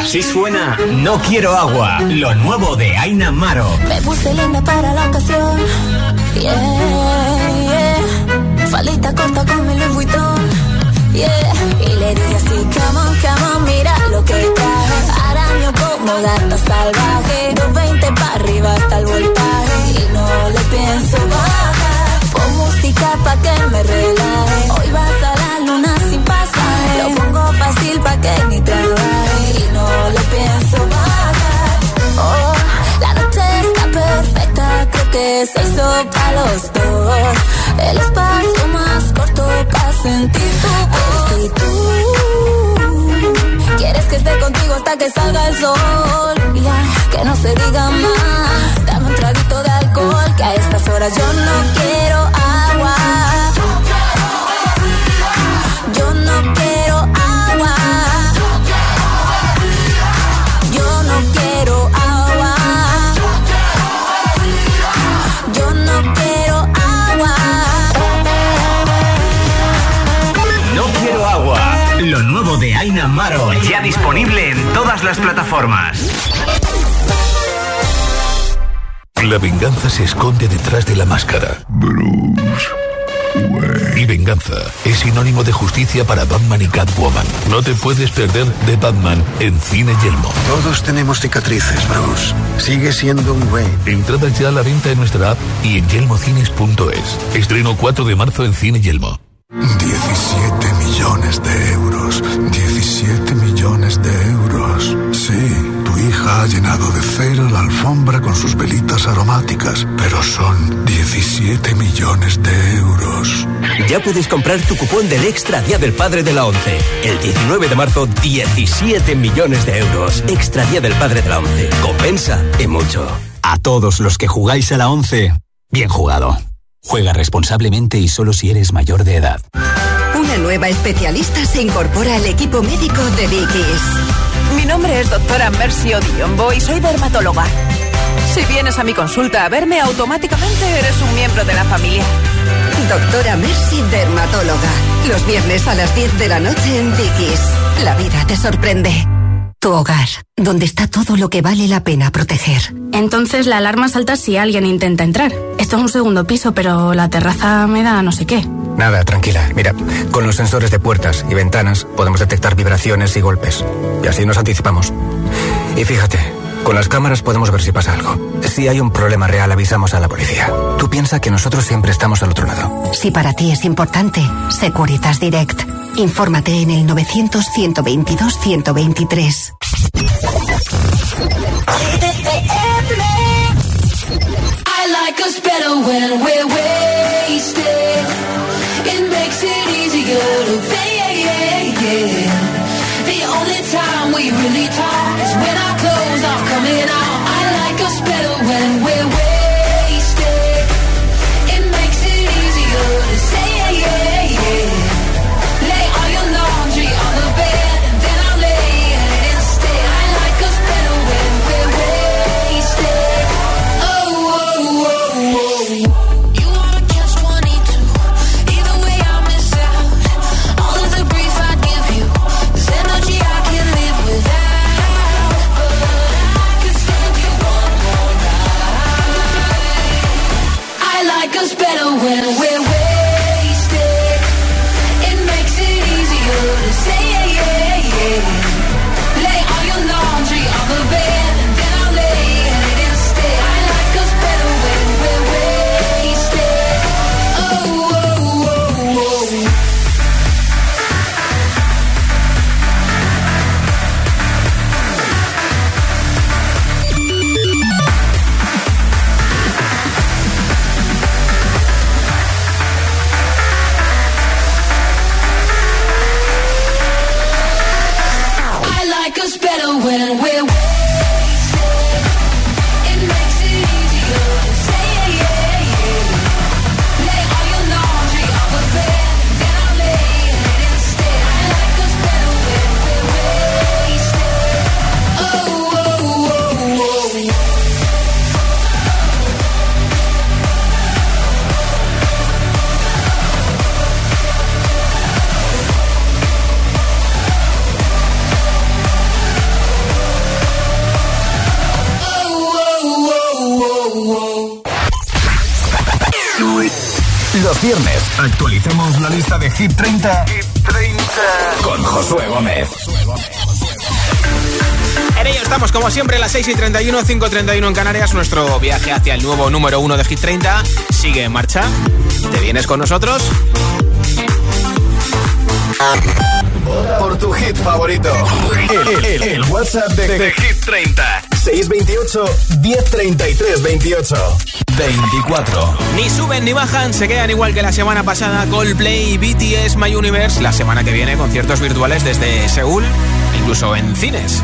Si 0.06 0.22
suena 0.22 0.78
No 0.92 1.20
Quiero 1.22 1.56
Agua, 1.58 2.00
lo 2.02 2.34
nuevo 2.36 2.76
de 2.76 2.96
Aina 2.96 3.32
Maro. 3.32 3.68
Me 3.88 4.02
puse 4.02 4.34
linda 4.34 4.62
para 4.62 4.94
la 4.94 5.08
ocasión. 5.08 5.60
Yeah, 6.36 6.54
yeah. 6.54 7.85
Falita 8.72 9.14
corta 9.14 9.46
con 9.46 9.68
mi 9.68 9.80
Louis. 9.80 10.08
Yeah. 11.14 11.54
Y 11.80 11.90
le 12.02 12.16
dije 12.16 12.36
así, 12.36 12.58
come 12.76 13.00
on, 13.00 13.66
mira 13.66 13.96
lo 14.12 14.24
que 14.26 14.34
traje. 14.34 14.98
Araño 15.30 15.72
como 15.82 16.14
gata 16.22 16.58
salvaje. 16.58 17.54
220 17.56 18.12
para 18.12 18.34
arriba 18.36 18.74
hasta 18.74 19.00
el 19.00 19.06
voltaje. 19.06 19.76
Y 19.92 20.14
no 20.14 20.28
le 20.50 20.62
pienso 20.76 21.18
bajar. 21.34 22.20
Pon 22.34 22.58
música 22.58 23.08
pa' 23.24 23.38
que 23.44 23.56
me 23.72 23.84
relaje. 23.84 24.72
Hoy 24.76 24.92
vas 24.92 25.24
a 25.30 25.34
la 25.42 25.66
luna 25.68 25.96
sin 26.10 26.22
pasaje. 26.24 27.04
Lo 27.04 27.16
pongo 27.16 27.54
fácil 27.54 28.00
pa' 28.02 28.18
que 28.18 28.36
ni 28.50 28.60
trabaje. 28.62 29.48
Y 29.62 29.74
no 29.74 29.88
le 30.16 30.22
pienso 30.36 30.78
bajar. 30.94 31.78
Oh, 32.18 32.54
la 33.00 33.14
noche 33.14 33.42
está 33.64 33.84
perfecta, 34.00 34.88
creo 34.92 35.12
que 35.12 35.46
se 35.46 35.62
hizo 35.64 35.86
para 36.14 36.32
los 36.40 36.74
dos. 36.74 37.38
El 37.90 37.98
espacio 37.98 38.35
sentir 40.06 40.52
tu 40.62 40.68
voz. 40.94 41.52
Quieres 43.78 44.06
que 44.06 44.16
esté 44.18 44.40
contigo 44.40 44.74
hasta 44.76 44.98
que 44.98 45.10
salga 45.10 45.48
el 45.48 45.56
sol. 45.56 46.36
Que 47.12 47.24
no 47.24 47.36
se 47.36 47.50
diga 47.62 47.90
más. 48.04 48.86
Dame 48.86 49.08
un 49.08 49.16
traguito 49.16 49.64
de 49.64 49.72
alcohol, 49.82 50.30
que 50.38 50.44
a 50.44 50.54
estas 50.54 50.88
horas 50.90 51.12
yo 51.20 51.28
no 51.48 51.56
quiero 51.78 52.20
agua. 52.70 52.96
Nuevo 72.56 72.62
de 72.62 72.76
Aina 72.76 73.08
Maro. 73.08 73.54
Ya 73.64 73.82
disponible 73.82 74.52
en 74.52 74.74
todas 74.74 75.04
las 75.04 75.18
plataformas. 75.18 76.10
La 79.24 79.38
venganza 79.38 79.90
se 79.90 80.04
esconde 80.04 80.48
detrás 80.48 80.86
de 80.86 80.96
la 80.96 81.06
máscara. 81.06 81.64
Bruce. 81.68 82.68
Y 83.98 84.06
venganza 84.06 84.54
es 84.86 85.00
sinónimo 85.00 85.44
de 85.44 85.52
justicia 85.52 86.06
para 86.06 86.26
Batman 86.26 86.62
y 86.62 86.68
Catwoman. 86.68 87.26
No 87.50 87.62
te 87.62 87.74
puedes 87.74 88.12
perder 88.12 88.46
de 88.46 88.76
Batman 88.78 89.24
en 89.40 89.60
Cine 89.60 89.94
Yelmo. 90.04 90.32
Todos 90.48 90.84
tenemos 90.84 91.20
cicatrices, 91.20 91.88
Bruce. 91.90 92.34
Sigue 92.58 92.92
siendo 92.94 93.34
un 93.34 93.50
güey. 93.50 93.66
Entradas 93.86 94.38
ya 94.40 94.50
a 94.50 94.52
la 94.52 94.62
venta 94.62 94.92
en 94.92 95.00
nuestra 95.00 95.32
app 95.32 95.38
y 95.64 95.80
en 95.80 95.90
yelmocines.es. 95.90 97.36
Estreno 97.36 97.76
4 97.76 98.06
de 98.06 98.16
marzo 98.16 98.46
en 98.46 98.54
Cine 98.54 98.80
Yelmo. 98.80 99.25
17 99.56 100.74
millones 100.74 101.42
de 101.42 101.72
euros. 101.72 102.22
17 102.52 103.36
millones 103.36 104.02
de 104.02 104.30
euros. 104.32 104.98
Sí, 105.14 105.34
tu 105.86 105.98
hija 105.98 106.42
ha 106.42 106.48
llenado 106.48 106.92
de 106.92 107.02
cera 107.02 107.50
la 107.50 107.62
alfombra 107.62 108.20
con 108.20 108.36
sus 108.36 108.56
velitas 108.56 109.08
aromáticas, 109.08 109.88
pero 109.98 110.22
son 110.22 110.86
17 110.86 111.74
millones 111.76 112.42
de 112.44 112.76
euros. 112.76 113.48
Ya 113.88 114.02
puedes 114.02 114.28
comprar 114.28 114.60
tu 114.62 114.76
cupón 114.76 115.08
del 115.08 115.24
Extra 115.24 115.62
Día 115.62 115.78
del 115.78 115.94
Padre 115.94 116.24
de 116.24 116.34
la 116.34 116.46
ONCE. 116.46 116.78
El 117.04 117.18
19 117.22 117.70
de 117.70 117.76
marzo, 117.76 118.08
17 118.08 119.16
millones 119.16 119.66
de 119.66 119.80
euros. 119.80 120.22
Extra 120.28 120.66
Día 120.66 120.82
del 120.82 120.94
Padre 120.96 121.22
de 121.22 121.30
la 121.30 121.40
ONCE. 121.40 121.70
Compensa 121.82 122.44
y 122.60 122.68
mucho. 122.68 123.08
A 123.42 123.58
todos 123.60 124.02
los 124.02 124.18
que 124.18 124.28
jugáis 124.28 124.74
a 124.74 124.78
la 124.78 124.90
11, 124.90 125.32
bien 125.72 125.88
jugado. 125.88 126.38
Juega 126.86 127.14
responsablemente 127.14 127.98
y 127.98 128.08
solo 128.08 128.32
si 128.32 128.52
eres 128.52 128.72
mayor 128.72 129.04
de 129.04 129.16
edad. 129.16 129.42
Una 130.18 130.38
nueva 130.38 130.70
especialista 130.70 131.46
se 131.46 131.62
incorpora 131.62 132.16
al 132.16 132.26
equipo 132.26 132.62
médico 132.62 133.04
de 133.18 133.28
Dickies. 133.28 133.82
Mi 134.56 134.66
nombre 134.66 135.02
es 135.02 135.10
doctora 135.10 135.50
Mercy 135.50 135.94
Odiombo 135.94 136.54
y 136.54 136.62
soy 136.62 136.80
dermatóloga. 136.80 137.46
Si 138.34 138.46
vienes 138.46 138.78
a 138.78 138.84
mi 138.84 138.94
consulta 138.94 139.46
a 139.46 139.50
verme, 139.50 139.80
automáticamente 139.82 140.70
eres 140.80 141.02
un 141.02 141.16
miembro 141.16 141.44
de 141.44 141.54
la 141.54 141.64
familia. 141.66 142.04
Doctora 142.88 143.36
Mercy 143.36 143.82
Dermatóloga. 143.90 144.70
Los 145.08 145.26
viernes 145.26 145.68
a 145.68 145.76
las 145.76 145.94
10 145.96 146.20
de 146.20 146.28
la 146.28 146.40
noche 146.40 146.80
en 146.80 146.96
Dickies. 146.96 147.42
La 147.84 147.96
vida 147.96 148.26
te 148.28 148.38
sorprende. 148.38 149.15
Tu 149.66 149.72
hogar, 149.72 150.08
donde 150.38 150.64
está 150.64 150.86
todo 150.86 151.18
lo 151.18 151.32
que 151.32 151.42
vale 151.42 151.68
la 151.68 151.84
pena 151.84 152.12
proteger. 152.12 152.76
Entonces 152.94 153.48
la 153.48 153.58
alarma 153.58 153.90
salta 153.90 154.16
si 154.16 154.38
alguien 154.38 154.64
intenta 154.64 155.04
entrar. 155.04 155.34
Esto 155.58 155.78
es 155.78 155.82
un 155.82 155.90
segundo 155.90 156.28
piso, 156.28 156.54
pero 156.54 156.94
la 156.94 157.10
terraza 157.10 157.66
me 157.66 157.82
da 157.82 158.04
no 158.04 158.12
sé 158.12 158.28
qué. 158.28 158.46
Nada, 158.78 159.04
tranquila. 159.04 159.50
Mira, 159.56 159.74
con 160.12 160.28
los 160.28 160.36
sensores 160.36 160.70
de 160.70 160.78
puertas 160.78 161.26
y 161.28 161.34
ventanas 161.34 161.88
podemos 161.98 162.20
detectar 162.20 162.56
vibraciones 162.56 163.18
y 163.18 163.22
golpes. 163.22 163.66
Y 164.04 164.08
así 164.08 164.24
nos 164.24 164.38
anticipamos. 164.38 164.94
Y 165.76 165.84
fíjate, 165.84 166.20
con 166.66 166.76
las 166.76 166.90
cámaras 166.90 167.22
podemos 167.22 167.50
ver 167.52 167.62
si 167.62 167.72
pasa 167.72 167.94
algo. 167.94 168.18
Si 168.42 168.68
hay 168.68 168.82
un 168.82 168.92
problema 168.92 169.28
real, 169.28 169.50
avisamos 169.52 169.94
a 169.94 170.00
la 170.02 170.10
policía. 170.10 170.52
Tú 170.78 170.90
piensa 170.90 171.22
que 171.22 171.32
nosotros 171.32 171.64
siempre 171.64 171.92
estamos 171.92 172.22
al 172.24 172.32
otro 172.32 172.46
lado. 172.48 172.92
Si 172.92 173.12
para 173.12 173.32
ti 173.34 173.52
es 173.52 173.64
importante, 173.64 174.20
Securitas 174.50 175.20
Direct. 175.20 175.62
Infórmate 175.96 176.60
en 176.62 176.72
el 176.72 176.88
900-122-123. 176.88 179.54
I 184.66 184.88
like 184.92 185.22
us 185.22 185.40
better 185.42 185.76
when 185.88 186.20
we're 186.22 186.48
wasted. 186.48 188.06
It 188.88 189.10
makes 189.10 189.44
it 189.44 189.68
easier 189.70 190.18
to 190.18 190.60
fade. 190.62 190.96
The 193.26 193.32
only 193.32 193.62
time 193.72 194.14
we 194.14 194.30
really 194.30 194.68
talk 194.70 195.18
is 195.26 195.34
when 195.34 195.58
our 195.66 195.76
clothes 195.82 196.24
are 196.30 196.44
coming 196.46 196.86
out. 197.02 197.20
I 197.38 197.42
like 197.58 197.82
us 197.82 198.00
better 198.02 198.34
when 198.46 198.84
we're 198.86 199.25
lista 309.16 309.38
de 309.38 309.50
Hit 309.50 309.74
30, 309.74 310.26
Hit 310.28 310.46
30. 310.68 311.04
con 311.64 311.82
Josué 311.84 312.28
Gómez. 312.28 312.68
En 315.18 315.28
ello 315.28 315.40
estamos 315.42 315.72
como 315.72 315.90
siempre 315.90 316.18
a 316.18 316.20
las 316.20 316.34
6 316.34 316.50
y 316.50 316.54
31, 316.54 317.02
5 317.02 317.26
y 317.26 317.30
31 317.30 317.66
en 317.66 317.74
Canarias. 317.74 318.14
Nuestro 318.14 318.60
viaje 318.60 318.92
hacia 318.92 319.14
el 319.14 319.24
nuevo 319.24 319.50
número 319.50 319.80
1 319.80 319.96
de 319.96 320.04
Hit 320.04 320.20
30 320.20 320.64
sigue 320.90 321.24
en 321.24 321.32
marcha. 321.32 321.64
¿Te 322.34 322.40
vienes 322.42 322.68
con 322.68 322.82
nosotros? 322.82 323.24
Por 327.00 327.18
tu 327.18 327.32
hit 327.32 327.56
favorito. 327.56 328.12
El, 328.70 329.24
el, 329.24 329.44
WhatsApp 329.44 329.92
de, 329.92 330.32
Hit 330.32 330.66
30. 330.66 331.24
628 331.42 332.26
1033 332.62 333.62
28. 333.62 334.38
24. 334.78 335.78
Ni 335.96 336.10
suben 336.10 336.44
ni 336.44 336.54
bajan, 336.54 336.94
se 336.94 337.08
quedan 337.08 337.30
igual 337.30 337.54
que 337.54 337.62
la 337.62 337.72
semana 337.72 338.04
pasada. 338.04 338.46
Coldplay 338.48 339.18
BTS 339.18 339.78
My 339.78 339.96
Universe. 339.96 340.42
La 340.42 340.52
semana 340.52 340.84
que 340.84 340.92
viene, 340.92 341.16
conciertos 341.16 341.60
virtuales 341.62 342.04
desde 342.04 342.48
Seúl, 342.50 342.84
incluso 343.40 343.76
en 343.76 343.96
cines. 343.96 344.44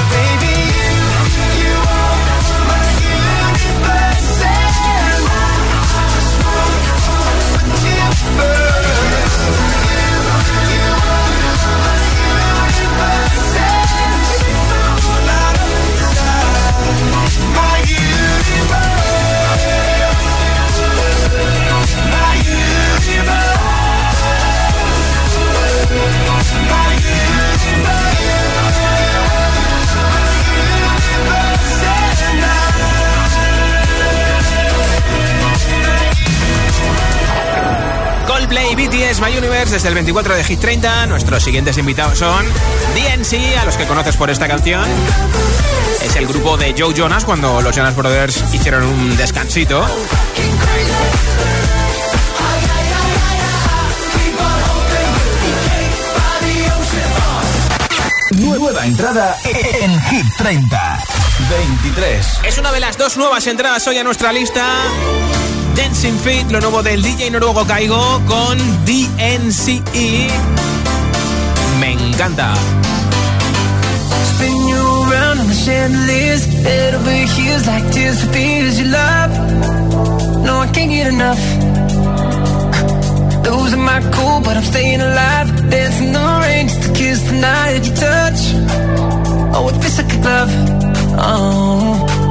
Desde 39.71 39.87
el 39.87 39.93
24 39.93 40.35
de 40.35 40.43
Hit 40.43 40.59
30. 40.59 41.05
Nuestros 41.05 41.43
siguientes 41.43 41.77
invitados 41.77 42.19
son 42.19 42.45
DNC, 42.93 43.57
a 43.57 43.65
los 43.65 43.77
que 43.77 43.85
conoces 43.85 44.17
por 44.17 44.29
esta 44.29 44.47
canción. 44.47 44.83
Es 46.03 46.15
el 46.17 46.27
grupo 46.27 46.57
de 46.57 46.75
Joe 46.77 46.93
Jonas 46.93 47.23
cuando 47.23 47.61
los 47.61 47.73
Jonas 47.73 47.95
Brothers 47.95 48.43
hicieron 48.53 48.83
un 48.83 49.15
descansito. 49.15 49.85
Nueva 58.31 58.85
entrada 58.85 59.37
en 59.45 60.01
Hit 60.01 60.25
30. 60.37 61.03
23. 61.49 62.41
Es 62.45 62.57
una 62.57 62.71
de 62.71 62.79
las 62.81 62.97
dos 62.97 63.15
nuevas 63.17 63.47
entradas 63.47 63.87
hoy 63.87 63.97
a 63.97 64.03
nuestra 64.03 64.33
lista. 64.33 64.65
Dancing 65.75 66.17
Fit, 66.19 66.51
lo 66.51 66.59
nuevo 66.59 66.81
del 66.81 67.01
DJ 67.01 67.31
noruego 67.31 67.65
Caigo 67.65 68.21
con 68.27 68.57
DNCE. 68.85 70.27
Me 71.79 71.91
encanta. 71.91 72.53
Spin 74.35 74.67
you 74.67 75.03
around 75.09 75.39
on 75.39 75.47
the 75.47 75.53
chandeliers, 75.53 76.45
head 76.63 76.95
over 76.95 77.11
heels 77.11 77.65
like 77.65 77.89
tears 77.91 78.21
for 78.21 78.31
fears 78.33 78.79
you 78.79 78.87
love. 78.87 79.31
No, 80.43 80.61
I 80.61 80.67
can't 80.73 80.89
get 80.89 81.07
enough. 81.07 81.39
Those 83.43 83.73
are 83.73 83.77
my 83.77 84.01
cool, 84.11 84.41
but 84.41 84.57
I'm 84.57 84.63
staying 84.63 85.01
alive. 85.01 85.69
Dancing 85.69 86.11
the 86.11 86.39
rain 86.41 86.67
just 86.67 86.83
to 86.83 86.93
kiss 86.93 87.21
the 87.23 87.39
night 87.39 87.85
you 87.85 87.93
touch. 87.95 88.41
Oh, 89.53 89.69
it 89.69 89.75
feels 89.81 89.97
like 89.97 90.13
a 90.13 90.21
glove. 90.21 90.51
Oh, 91.17 92.30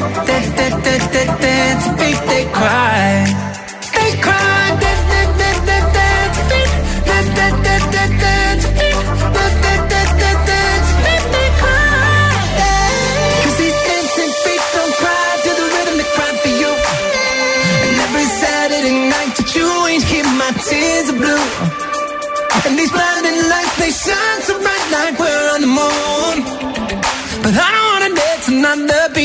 te, 0.00 0.50
te 0.56 0.69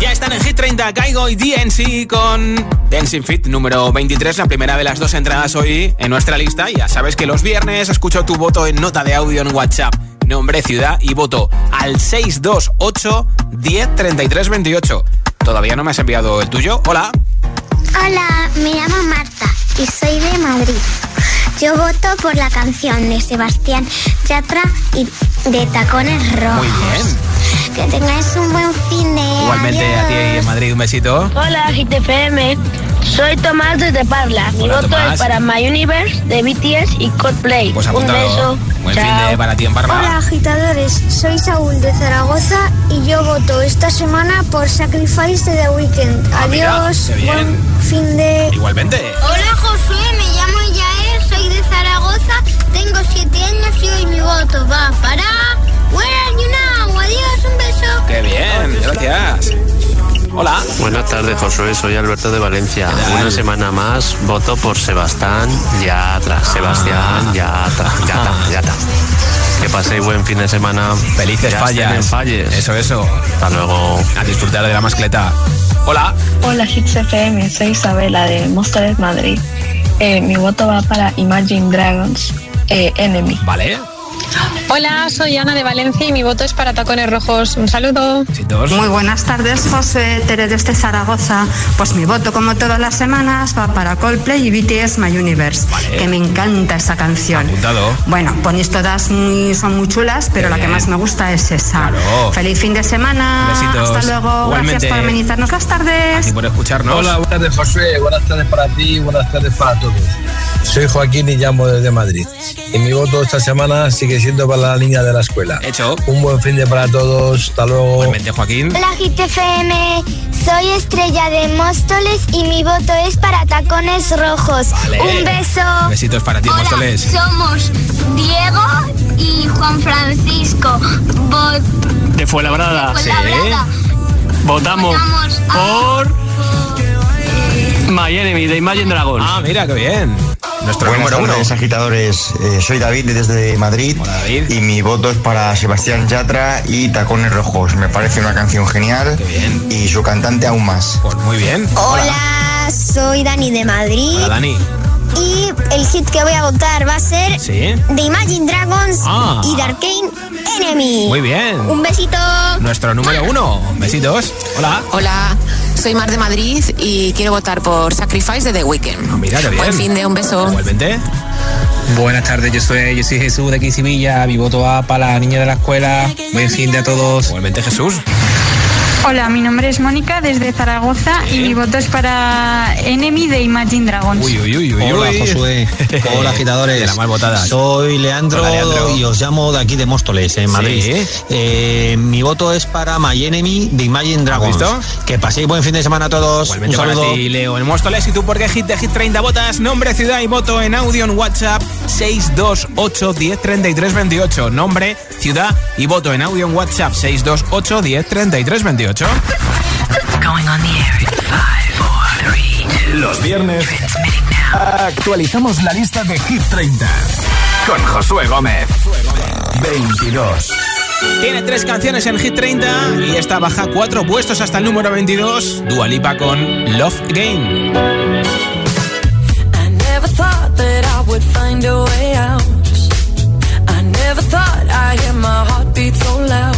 Ya 0.00 0.12
están 0.12 0.32
en 0.32 0.40
Hit 0.40 0.56
30 0.56 0.94
Kaigo 0.94 1.28
y 1.28 1.36
DNC 1.36 2.06
con 2.08 2.54
Dancing 2.90 3.22
Fit 3.22 3.46
número 3.46 3.92
23, 3.92 4.38
la 4.38 4.46
primera 4.46 4.76
de 4.76 4.84
las 4.84 4.98
dos 4.98 5.14
entradas 5.14 5.54
hoy 5.56 5.94
en 5.98 6.10
nuestra 6.10 6.38
lista. 6.38 6.70
Ya 6.70 6.88
sabes 6.88 7.16
que 7.16 7.26
los 7.26 7.42
viernes 7.42 7.88
escucho 7.88 8.24
tu 8.24 8.36
voto 8.36 8.66
en 8.66 8.76
nota 8.76 9.04
de 9.04 9.14
audio 9.14 9.42
en 9.42 9.54
WhatsApp. 9.54 9.94
Nombre, 10.26 10.62
ciudad 10.62 10.98
y 11.00 11.14
voto 11.14 11.50
al 11.72 12.00
628 12.00 13.26
10 13.52 13.96
33 13.96 14.48
28. 14.48 15.04
¿Todavía 15.44 15.76
no 15.76 15.84
me 15.84 15.90
has 15.90 15.98
enviado 15.98 16.40
el 16.40 16.48
tuyo? 16.48 16.80
Hola. 16.86 17.10
Hola, 18.04 18.50
me 18.56 18.74
llamo 18.74 19.02
Marta 19.04 19.46
y 19.78 19.86
soy 19.86 20.20
de 20.20 20.38
Madrid. 20.38 20.97
Yo 21.60 21.74
voto 21.76 22.08
por 22.22 22.34
la 22.36 22.48
canción 22.50 23.08
de 23.08 23.20
Sebastián 23.20 23.86
Yatra 24.28 24.62
y 24.94 25.04
de 25.50 25.66
Tacones 25.66 26.32
Rojos. 26.40 26.56
Muy 26.58 26.66
bien. 26.68 27.74
Que 27.74 27.82
tengáis 27.98 28.26
un 28.36 28.52
buen 28.52 28.72
fin 28.88 29.14
de 29.14 29.20
Igualmente 29.42 29.96
a 29.96 30.08
ti 30.08 30.14
en 30.14 30.44
Madrid, 30.44 30.72
un 30.72 30.78
besito. 30.78 31.30
Hola, 31.34 31.70
GTFM. 31.72 32.56
Soy 33.04 33.36
Tomás 33.36 33.78
desde 33.78 34.04
Parla. 34.04 34.50
Mi 34.52 34.64
Hola, 34.64 34.76
voto 34.76 34.88
Tomás. 34.88 35.14
es 35.14 35.18
para 35.20 35.40
My 35.40 35.66
Universe 35.68 36.20
de 36.26 36.42
BTS 36.42 36.96
y 36.98 37.08
Coldplay. 37.10 37.72
Pues 37.72 37.86
Un 37.88 38.06
beso. 38.06 38.58
Buen 38.82 38.94
Chao. 38.96 39.04
fin 39.18 39.30
de 39.30 39.38
para 39.38 39.56
ti 39.56 39.66
en 39.66 39.74
Parma. 39.74 39.98
Hola 39.98 40.18
agitadores, 40.18 41.02
soy 41.08 41.38
Saúl 41.38 41.80
de 41.80 41.92
Zaragoza 41.94 42.70
y 42.90 43.04
yo 43.08 43.24
voto 43.24 43.60
esta 43.62 43.90
semana 43.90 44.44
por 44.50 44.68
Sacrifice 44.68 45.50
de 45.50 45.56
The 45.56 45.70
Weeknd. 45.70 46.32
Ah, 46.34 46.46
mira, 46.48 46.76
Adiós, 46.86 47.10
bien. 47.16 47.26
buen 47.26 47.82
fin 47.82 48.16
de... 48.16 48.50
Igualmente. 48.52 49.12
Hola 49.22 49.56
Josué, 49.56 49.96
me 50.18 50.34
llamo 50.34 50.57
soy 51.48 51.56
de 51.56 51.62
Zaragoza, 51.64 52.42
tengo 52.72 52.98
7 53.12 53.44
años 53.44 53.82
y 53.82 53.88
hoy 53.88 54.06
mi 54.06 54.20
voto 54.20 54.66
va 54.68 54.90
para... 55.02 55.24
Where 55.92 56.06
are 56.06 56.32
you 56.32 56.48
now? 56.50 57.00
Adiós, 57.00 57.44
un 57.50 57.58
beso. 57.58 58.06
Qué 58.06 58.22
bien, 58.22 58.78
gracias. 58.82 59.52
Hola. 60.34 60.62
Buenas 60.78 61.08
tardes, 61.08 61.38
Josué. 61.40 61.74
Soy 61.74 61.96
Alberto 61.96 62.30
de 62.30 62.38
Valencia. 62.38 62.90
Una 63.18 63.30
semana 63.30 63.72
más 63.72 64.14
voto 64.26 64.56
por 64.56 64.76
Sebastián 64.76 65.48
Yatra. 65.84 66.44
Sebastián 66.44 67.32
Yatra. 67.32 67.90
Yatra, 68.06 68.32
Yatra. 68.52 68.72
Que 69.62 69.68
paséis 69.70 70.04
buen 70.04 70.24
fin 70.26 70.38
de 70.38 70.46
semana. 70.46 70.94
Felices 71.16 71.52
Ya 71.52 71.58
fallas. 71.58 71.94
en 71.94 72.04
falles. 72.04 72.54
Eso, 72.54 72.74
eso. 72.74 73.08
Hasta 73.34 73.50
luego. 73.50 73.98
A 74.18 74.24
disfrutar 74.24 74.64
de 74.66 74.72
la 74.74 74.80
mascleta. 74.82 75.32
Hola. 75.86 76.14
Hola 76.42 76.64
Hits 76.66 76.96
FM, 76.96 77.48
soy 77.48 77.68
Isabela 77.68 78.26
de 78.26 78.46
Móstoles, 78.48 78.98
Madrid. 78.98 79.40
Eh, 79.98 80.20
mi 80.20 80.36
voto 80.36 80.66
va 80.66 80.80
para 80.82 81.12
Imagine 81.16 81.70
Dragons, 81.70 82.32
eh, 82.68 82.92
Enemy. 82.96 83.38
Vale. 83.44 83.97
Hola, 84.70 85.08
soy 85.08 85.36
Ana 85.36 85.54
de 85.54 85.62
Valencia 85.62 86.06
y 86.06 86.12
mi 86.12 86.22
voto 86.22 86.44
es 86.44 86.52
para 86.52 86.74
Tacones 86.74 87.08
Rojos. 87.08 87.56
Un 87.56 87.68
saludo. 87.68 88.24
Muy 88.70 88.88
buenas 88.88 89.24
tardes, 89.24 89.66
José 89.70 90.22
Tere 90.26 90.46
desde 90.46 90.74
Zaragoza. 90.74 91.46
Pues 91.76 91.94
mi 91.94 92.04
voto, 92.04 92.32
como 92.32 92.54
todas 92.54 92.78
las 92.78 92.94
semanas, 92.94 93.56
va 93.56 93.72
para 93.72 93.96
Coldplay 93.96 94.46
y 94.46 94.50
BTS 94.50 94.98
My 94.98 95.16
Universe, 95.16 95.66
que 95.96 96.06
me 96.06 96.16
encanta 96.16 96.76
esa 96.76 96.96
canción. 96.96 97.46
Apuntado. 97.46 97.94
Bueno, 98.06 98.34
ponéis 98.42 98.70
todas 98.70 99.10
muy, 99.10 99.54
son 99.54 99.78
muy 99.78 99.88
chulas, 99.88 100.30
pero 100.32 100.48
la 100.48 100.60
que 100.60 100.68
más 100.68 100.86
me 100.86 100.96
gusta 100.96 101.32
es 101.32 101.50
esa. 101.50 101.88
Claro. 101.88 102.32
Feliz 102.32 102.58
fin 102.58 102.74
de 102.74 102.82
semana. 102.82 103.48
Besitos. 103.50 103.90
Hasta 103.90 104.12
luego. 104.12 104.44
Igualmente. 104.46 104.72
Gracias 104.72 104.92
por 104.92 104.98
amenizarnos 104.98 105.52
las 105.52 105.66
tardes. 105.66 106.28
Y 106.28 106.32
por 106.32 106.44
escucharnos. 106.44 106.94
Hola, 106.94 107.18
buenas 107.18 107.30
tardes 107.30 107.56
Josué, 107.56 107.98
buenas 108.00 108.24
tardes 108.26 108.46
para 108.46 108.66
ti 108.68 108.96
y 108.96 108.98
buenas 108.98 109.30
tardes 109.32 109.54
para 109.54 109.80
todos. 109.80 109.94
Soy 110.62 110.86
Joaquín 110.86 111.28
y 111.28 111.36
llamo 111.36 111.66
desde 111.66 111.90
Madrid. 111.90 112.26
Y 112.72 112.78
mi 112.78 112.92
voto 112.92 113.22
esta 113.22 113.40
semana 113.40 113.90
sigue 113.90 114.17
siendo 114.20 114.46
para 114.48 114.62
la 114.62 114.76
niña 114.76 115.02
de 115.02 115.12
la 115.12 115.20
escuela. 115.20 115.58
Hecho. 115.62 115.96
Un 116.06 116.22
buen 116.22 116.40
fin 116.40 116.56
de 116.56 116.66
para 116.66 116.86
todos, 116.88 117.48
hasta 117.50 117.66
luego. 117.66 117.92
Igualmente, 117.94 118.30
Joaquín. 118.30 118.74
Hola 118.74 118.88
GTFM, 118.98 120.02
soy 120.44 120.68
Estrella 120.76 121.30
de 121.30 121.48
Móstoles 121.56 122.22
y 122.32 122.44
mi 122.44 122.62
voto 122.64 122.92
es 123.06 123.16
para 123.16 123.44
Tacones 123.46 124.10
Rojos. 124.18 124.70
Vale. 124.70 125.00
Un 125.00 125.24
beso. 125.24 125.60
Besitos 125.90 126.22
para 126.22 126.40
ti, 126.40 126.48
Móstoles. 126.48 127.02
Somos 127.02 127.70
Diego 128.16 128.62
y 129.18 129.46
Juan 129.48 129.80
Francisco. 129.80 130.78
Vo- 131.30 131.60
De 132.16 132.26
Fuenlabrada. 132.26 132.92
de 132.94 133.00
Fuenlabrada. 133.00 133.66
Votamos 134.44 134.94
Votamos 134.96 135.40
a- 135.48 135.54
por 135.54 136.08
My 137.90 138.16
Enemy 138.16 138.46
de 138.46 138.56
Imagine 138.56 138.90
Dragons. 138.94 139.24
Ah, 139.26 139.40
mira, 139.42 139.66
qué 139.66 139.74
bien. 139.74 140.16
Nuestro 140.64 140.90
Buenas 140.90 141.10
número 141.10 141.34
uno. 141.38 141.42
agitadores. 141.54 142.32
Eh, 142.42 142.60
soy 142.60 142.78
David 142.78 143.10
desde 143.12 143.56
Madrid 143.56 143.96
y 144.48 144.60
mi 144.60 144.82
voto 144.82 145.10
es 145.10 145.16
para 145.18 145.54
Sebastián 145.56 146.08
Yatra 146.08 146.62
y 146.66 146.88
Tacones 146.90 147.32
Rojos. 147.32 147.74
Me 147.76 147.88
parece 147.88 148.20
una 148.20 148.34
canción 148.34 148.66
genial 148.66 149.18
y 149.70 149.88
su 149.88 150.02
cantante 150.02 150.46
aún 150.46 150.64
más. 150.66 150.98
Pues 151.02 151.14
muy 151.16 151.36
bien. 151.38 151.68
Hola, 151.76 152.68
soy 152.70 153.22
Dani 153.22 153.50
de 153.50 153.64
Madrid. 153.64 154.16
Hola, 154.16 154.28
Dani. 154.28 154.56
Y 155.18 155.48
el 155.72 155.86
hit 155.86 156.08
que 156.10 156.22
voy 156.22 156.32
a 156.34 156.42
votar 156.50 156.86
va 156.86 156.96
a 156.96 157.00
ser 157.00 157.40
Sí. 157.40 157.74
de 157.88 158.02
Imagine 158.02 158.46
Dragons 158.46 159.00
Ah. 159.06 159.40
y 159.44 159.56
de 159.56 159.62
Arcane 159.62 160.10
Enemy. 160.56 161.06
Muy 161.08 161.20
bien. 161.20 161.60
Un 161.60 161.82
besito. 161.82 162.16
Nuestro 162.60 162.94
número 162.94 163.24
uno. 163.24 163.60
Besitos. 163.78 164.32
Hola. 164.56 164.82
Hola, 164.92 165.36
soy 165.80 165.94
Mar 165.94 166.10
de 166.10 166.18
Madrid 166.18 166.64
y 166.78 167.12
quiero 167.12 167.32
votar 167.32 167.62
por 167.62 167.94
Sacrifice 167.94 168.52
de 168.52 168.52
The 168.52 168.64
Weeknd. 168.64 169.18
Mira, 169.18 169.40
qué 169.40 169.48
bien. 169.48 169.58
Buen 169.62 169.74
fin 169.74 169.94
de 169.94 170.06
un 170.06 170.14
beso. 170.14 170.48
Igualmente. 170.48 170.98
Buenas 171.96 172.24
tardes, 172.24 172.52
yo 172.52 172.60
soy, 172.60 172.96
yo 172.96 173.02
soy 173.02 173.18
Jesús 173.18 173.50
de 173.50 173.56
aquí 173.56 173.70
Sevilla, 173.70 174.26
mi 174.26 174.36
voto 174.36 174.60
va 174.60 174.82
para 174.82 175.14
la 175.14 175.20
niña 175.20 175.40
de 175.40 175.46
la 175.46 175.54
escuela, 175.54 176.10
buen 176.32 176.50
fin 176.50 176.70
de 176.70 176.78
a 176.78 176.82
todos. 176.82 177.28
Igualmente 177.28 177.62
Jesús. 177.62 177.94
Hola, 179.08 179.30
mi 179.30 179.40
nombre 179.40 179.70
es 179.70 179.80
Mónica 179.80 180.20
desde 180.20 180.52
Zaragoza 180.52 181.22
y 181.32 181.38
mi 181.38 181.54
voto 181.54 181.78
es 181.78 181.86
para 181.86 182.74
Enemy 182.84 183.26
de 183.28 183.40
Imagine 183.40 183.86
Dragons. 183.90 184.22
Uy, 184.22 184.38
uy, 184.38 184.56
uy, 184.58 184.74
uy. 184.74 184.92
Hola 184.92 185.10
uy. 185.10 185.18
Josué, 185.20 185.68
hola 186.14 186.30
agitadores. 186.34 186.78
De 186.78 186.86
las 186.86 186.96
más 186.98 187.06
votadas. 187.06 187.48
Soy 187.48 187.96
Leandro, 187.96 188.40
Hola, 188.42 188.50
Leandro. 188.50 188.96
y 188.98 189.04
os 189.04 189.18
llamo 189.18 189.50
de 189.50 189.60
aquí 189.60 189.76
de 189.76 189.86
Móstoles, 189.86 190.36
en 190.36 190.50
Madrid. 190.50 190.82
Sí. 190.84 191.22
Eh, 191.30 191.96
mi 191.98 192.20
voto 192.20 192.52
es 192.52 192.66
para 192.66 192.98
My 192.98 193.24
Enemy 193.24 193.70
de 193.72 193.84
Imagine 193.84 194.24
Dragons. 194.24 194.58
visto? 194.58 194.80
Que 195.06 195.18
paséis 195.18 195.46
buen 195.46 195.62
fin 195.62 195.72
de 195.72 195.82
semana 195.82 196.04
a 196.04 196.08
todos. 196.10 196.48
Igualmente 196.48 196.76
Un 196.76 196.82
para 196.82 196.94
saludo. 196.94 197.14
ti, 197.14 197.30
Leo. 197.30 197.56
En 197.56 197.64
Móstoles 197.64 198.06
y 198.08 198.12
tú 198.12 198.24
por 198.24 198.36
qué 198.36 198.46
hit 198.50 198.66
de 198.66 198.76
Hit 198.76 198.92
30 198.92 199.22
votas, 199.22 199.58
nombre, 199.58 199.94
ciudad 199.94 200.20
y 200.20 200.26
voto 200.26 200.60
en 200.60 200.74
audio 200.74 201.04
en 201.06 201.16
WhatsApp 201.16 201.62
628 201.86 203.14
10 203.14 203.40
33 203.40 203.94
28. 203.94 204.50
Nombre, 204.50 204.98
ciudad 205.18 205.56
y 205.78 205.86
voto 205.86 206.12
en 206.12 206.20
audio 206.20 206.46
en 206.46 206.54
WhatsApp 206.54 206.92
628 206.92 207.80
10 207.80 208.06
33 208.06 208.62
28. 208.64 208.97
18. 208.98 209.06
Los 212.94 213.22
viernes 213.22 213.64
actualizamos 214.52 215.62
la 215.62 215.72
lista 215.72 216.02
de 216.02 216.18
Hit 216.18 216.42
30 216.50 216.86
con 217.66 217.80
Josué 217.86 218.26
Gómez. 218.26 218.66
22. 219.62 220.52
Tiene 221.20 221.42
tres 221.42 221.64
canciones 221.64 222.06
en 222.06 222.18
Hit 222.18 222.34
30 222.34 222.66
y 223.06 223.16
esta 223.16 223.38
baja 223.38 223.68
cuatro 223.72 224.04
puestos 224.04 224.40
hasta 224.40 224.58
el 224.58 224.64
número 224.64 224.90
22. 224.90 225.62
Dua 225.68 225.86
Lipa 225.86 226.16
con 226.16 226.76
Love 226.76 227.00
Game. 227.12 227.70
I 229.54 229.70
never 229.70 230.08
thought 230.08 230.56
that 230.56 230.84
I 230.84 231.08
would 231.08 231.22
find 231.22 231.64
a 231.64 231.84
way 231.84 232.16
out. 232.16 232.42
I 233.68 233.80
never 233.82 234.22
thought 234.22 234.66
I'd 234.68 234.98
hear 234.98 235.12
my 235.12 235.44
heartbeat 235.44 235.94
so 235.94 236.18
loud. 236.18 236.57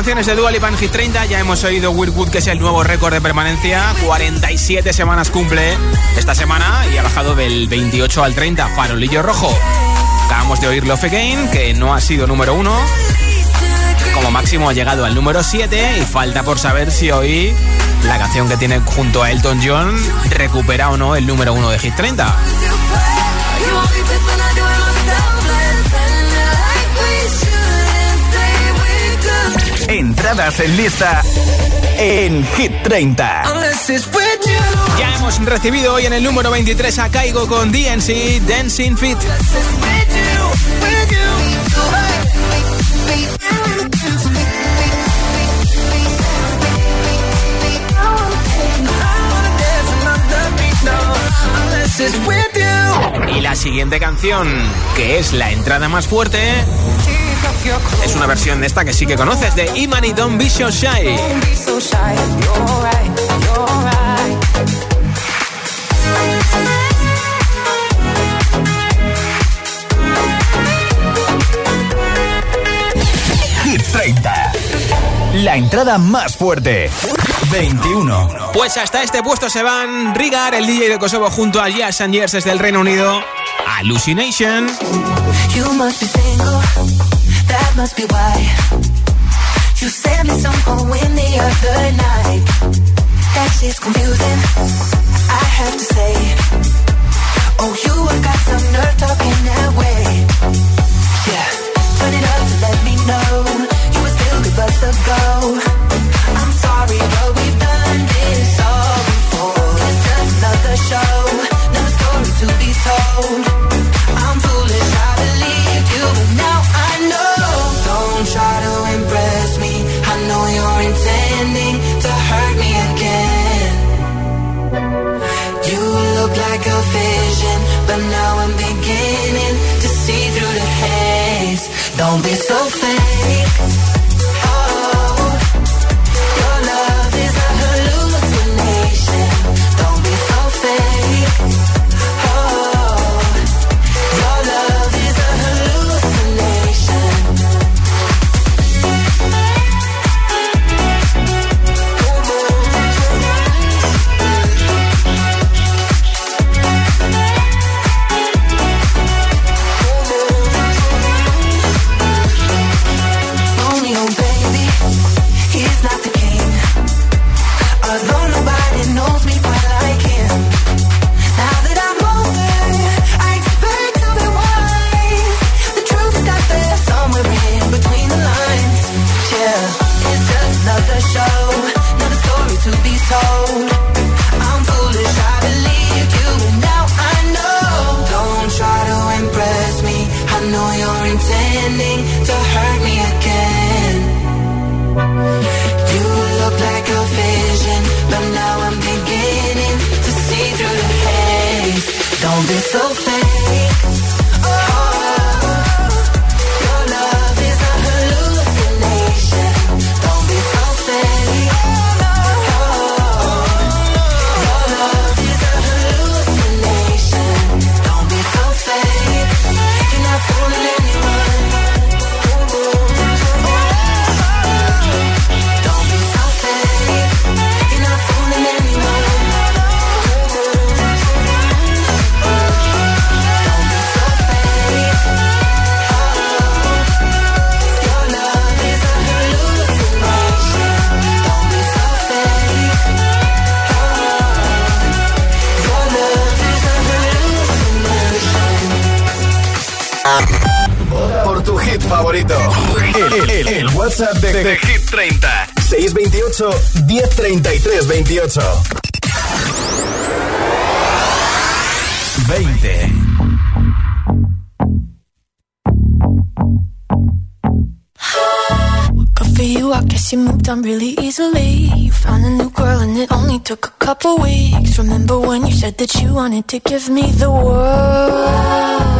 Canciones 0.00 0.24
de 0.24 0.34
Dua 0.34 0.50
Lipa 0.50 0.66
en 0.66 0.78
Hit 0.78 0.92
30. 0.92 1.26
Ya 1.26 1.40
hemos 1.40 1.62
oído 1.62 1.90
Weird 1.90 2.30
que 2.30 2.38
es 2.38 2.46
el 2.46 2.58
nuevo 2.58 2.82
récord 2.82 3.12
de 3.12 3.20
permanencia. 3.20 3.94
47 4.06 4.94
semanas 4.94 5.28
cumple 5.28 5.76
esta 6.16 6.34
semana 6.34 6.86
y 6.90 6.96
ha 6.96 7.02
bajado 7.02 7.34
del 7.34 7.68
28 7.68 8.24
al 8.24 8.34
30. 8.34 8.68
Farolillo 8.68 9.20
rojo. 9.20 9.54
Acabamos 10.24 10.58
de 10.58 10.68
oír 10.68 10.86
Love 10.86 11.04
Again, 11.04 11.50
que 11.50 11.74
no 11.74 11.92
ha 11.92 12.00
sido 12.00 12.26
número 12.26 12.54
uno. 12.54 12.74
Como 14.14 14.30
máximo 14.30 14.70
ha 14.70 14.72
llegado 14.72 15.04
al 15.04 15.14
número 15.14 15.42
7 15.42 15.98
y 15.98 16.06
falta 16.06 16.44
por 16.44 16.58
saber 16.58 16.90
si 16.90 17.10
hoy 17.10 17.54
la 18.04 18.16
canción 18.16 18.48
que 18.48 18.56
tiene 18.56 18.80
junto 18.80 19.22
a 19.22 19.30
Elton 19.30 19.60
John 19.62 19.94
recupera 20.30 20.88
o 20.88 20.96
no 20.96 21.14
el 21.14 21.26
número 21.26 21.52
uno 21.52 21.68
de 21.68 21.78
Hit 21.78 21.94
30. 21.94 22.36
Entradas 29.90 30.60
en 30.60 30.76
lista 30.76 31.20
en 31.98 32.46
Hit 32.56 32.70
30. 32.84 33.42
Unless 33.52 33.90
it's 33.90 34.06
with 34.06 34.46
you. 34.46 34.98
Ya 35.00 35.16
hemos 35.16 35.44
recibido 35.44 35.94
hoy 35.94 36.06
en 36.06 36.12
el 36.12 36.22
número 36.22 36.52
23 36.52 36.96
a 37.00 37.08
Caigo 37.10 37.48
con 37.48 37.72
DNC 37.72 38.40
Dancing 38.46 38.96
Fit. 38.96 39.18
Y 53.36 53.40
la 53.40 53.56
siguiente 53.56 53.98
canción, 53.98 54.48
que 54.94 55.18
es 55.18 55.32
la 55.32 55.50
entrada 55.50 55.88
más 55.88 56.06
fuerte, 56.06 56.38
es 58.04 58.16
una 58.16 58.26
versión 58.26 58.60
de 58.60 58.66
esta 58.66 58.84
que 58.84 58.92
sí 58.92 59.06
que 59.06 59.16
conoces, 59.16 59.54
de 59.54 59.70
Iman 59.76 60.04
y 60.04 60.12
Don't 60.12 60.38
Be 60.38 60.48
So 60.48 60.70
Shy. 60.70 61.16
Hit 73.64 73.82
30. 73.92 74.52
La 75.34 75.56
entrada 75.56 75.98
más 75.98 76.36
fuerte. 76.36 76.90
21. 77.50 78.28
Pues 78.52 78.76
hasta 78.76 79.02
este 79.02 79.22
puesto 79.22 79.50
se 79.50 79.62
van 79.62 80.14
Rigar, 80.14 80.54
el 80.54 80.66
DJ 80.66 80.88
de 80.88 80.98
Kosovo, 80.98 81.30
junto 81.30 81.60
a 81.60 81.68
Jazz 81.68 82.00
and 82.00 82.14
Years 82.14 82.32
desde 82.32 82.52
el 82.52 82.58
Reino 82.58 82.80
Unido. 82.80 83.22
Hallucination. 83.66 84.68
You 85.54 85.72
must 85.74 86.00
be 86.00 86.06
single, 86.06 87.29
that 87.50 87.72
must 87.76 87.96
be 87.96 88.04
why. 88.14 88.34
You 89.80 89.88
sent 89.88 90.28
me 90.28 90.34
some 90.38 90.58
poem 90.62 91.10
the 91.22 91.30
other 91.48 91.80
night. 92.06 92.42
That 93.34 93.50
shit's 93.58 93.78
confusing, 93.78 94.38
I 95.30 95.44
have 95.58 95.74
to 95.80 95.86
say. 95.96 96.12
Oh, 97.62 97.72
you 97.84 97.94
have 98.10 98.22
got 98.28 98.40
some 98.50 98.64
nerve 98.74 98.96
talking 99.04 99.38
that 99.50 99.70
way. 99.80 100.00
Yeah, 101.30 101.48
turn 101.98 102.12
it 102.18 102.26
up 102.34 102.42
to 102.50 102.56
let 102.66 102.78
me 102.88 102.94
know 103.10 103.30
you 103.94 104.00
would 104.04 104.14
still 104.18 104.40
give 104.46 104.58
us 104.66 104.78
a 104.90 104.92
go. 105.10 105.24
I'm 106.40 106.52
sorry, 106.64 107.00
but 107.14 107.28
we've 107.36 107.58
done 107.58 108.00
this 108.14 108.60
all 108.60 108.69
WhatsApp 254.00 254.20
de, 254.20 254.42
de 254.42 254.56
Hit 254.66 254.82
30. 254.86 255.52
628 255.60 256.48
1033 256.88 257.86
28. 257.86 258.40
20. 262.26 262.92
Good 269.14 269.36
for 269.36 269.42
you, 269.42 269.72
I 269.72 269.84
guess 269.84 270.12
you 270.12 270.18
moved 270.18 270.48
on 270.48 270.62
really 270.62 270.96
easily. 270.98 271.68
You 271.76 271.92
found 271.92 272.24
a 272.24 272.30
new 272.30 272.48
girl 272.50 272.80
and 272.80 272.96
it 272.96 273.12
only 273.12 273.38
took 273.40 273.66
a 273.66 273.84
couple 273.84 274.16
weeks. 274.16 274.78
Remember 274.78 275.18
when 275.18 275.46
you 275.46 275.52
said 275.52 275.76
that 275.76 275.94
you 275.96 276.14
wanted 276.14 276.48
to 276.48 276.58
give 276.60 276.88
me 276.88 277.10
the 277.10 277.30
world? 277.30 278.99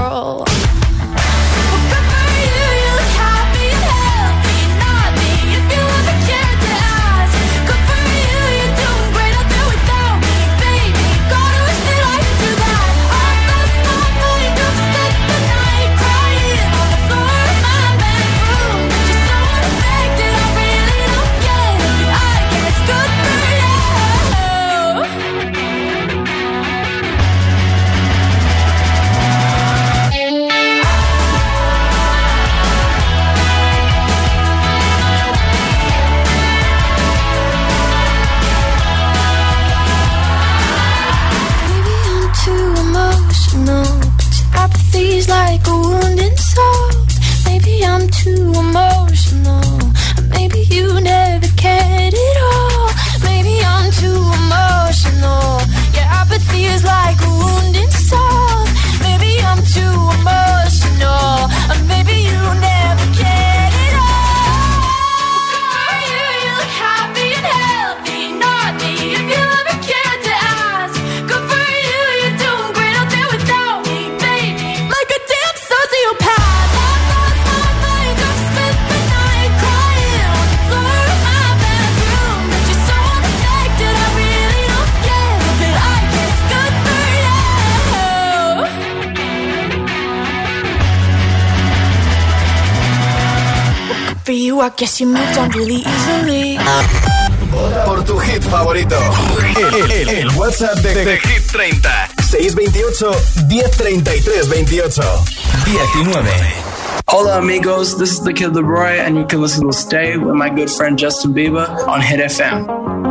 I 94.61 94.69
guess 94.69 94.99
you 95.01 95.07
moved 95.07 95.37
on 95.37 95.49
really 95.51 95.81
easily. 95.83 96.57
Por 97.85 98.03
tu 98.03 98.17
hit 98.19 98.43
favorito. 98.43 98.95
El, 99.57 99.91
el- 99.91 100.09
el 100.09 100.27
WhatsApp 100.37 100.77
de, 100.81 100.93
de 101.03 101.17
Hit 101.17 101.47
30. 101.51 101.89
628 102.21 103.11
1033 103.49 104.49
28. 104.49 105.01
19. 105.65 106.27
Hola 107.07 107.37
amigos, 107.39 107.97
this 107.97 108.11
is 108.13 108.21
the 108.23 108.31
Kid 108.33 108.55
Leroy, 108.55 108.99
and 108.99 109.17
you 109.17 109.25
can 109.25 109.41
listen 109.41 109.65
to 109.67 109.73
Stay 109.73 110.15
with 110.17 110.35
my 110.35 110.49
good 110.49 110.69
friend 110.69 110.97
Justin 110.97 111.33
Bieber 111.33 111.67
on 111.87 111.99
Hit 112.01 112.19
FM. 112.19 113.10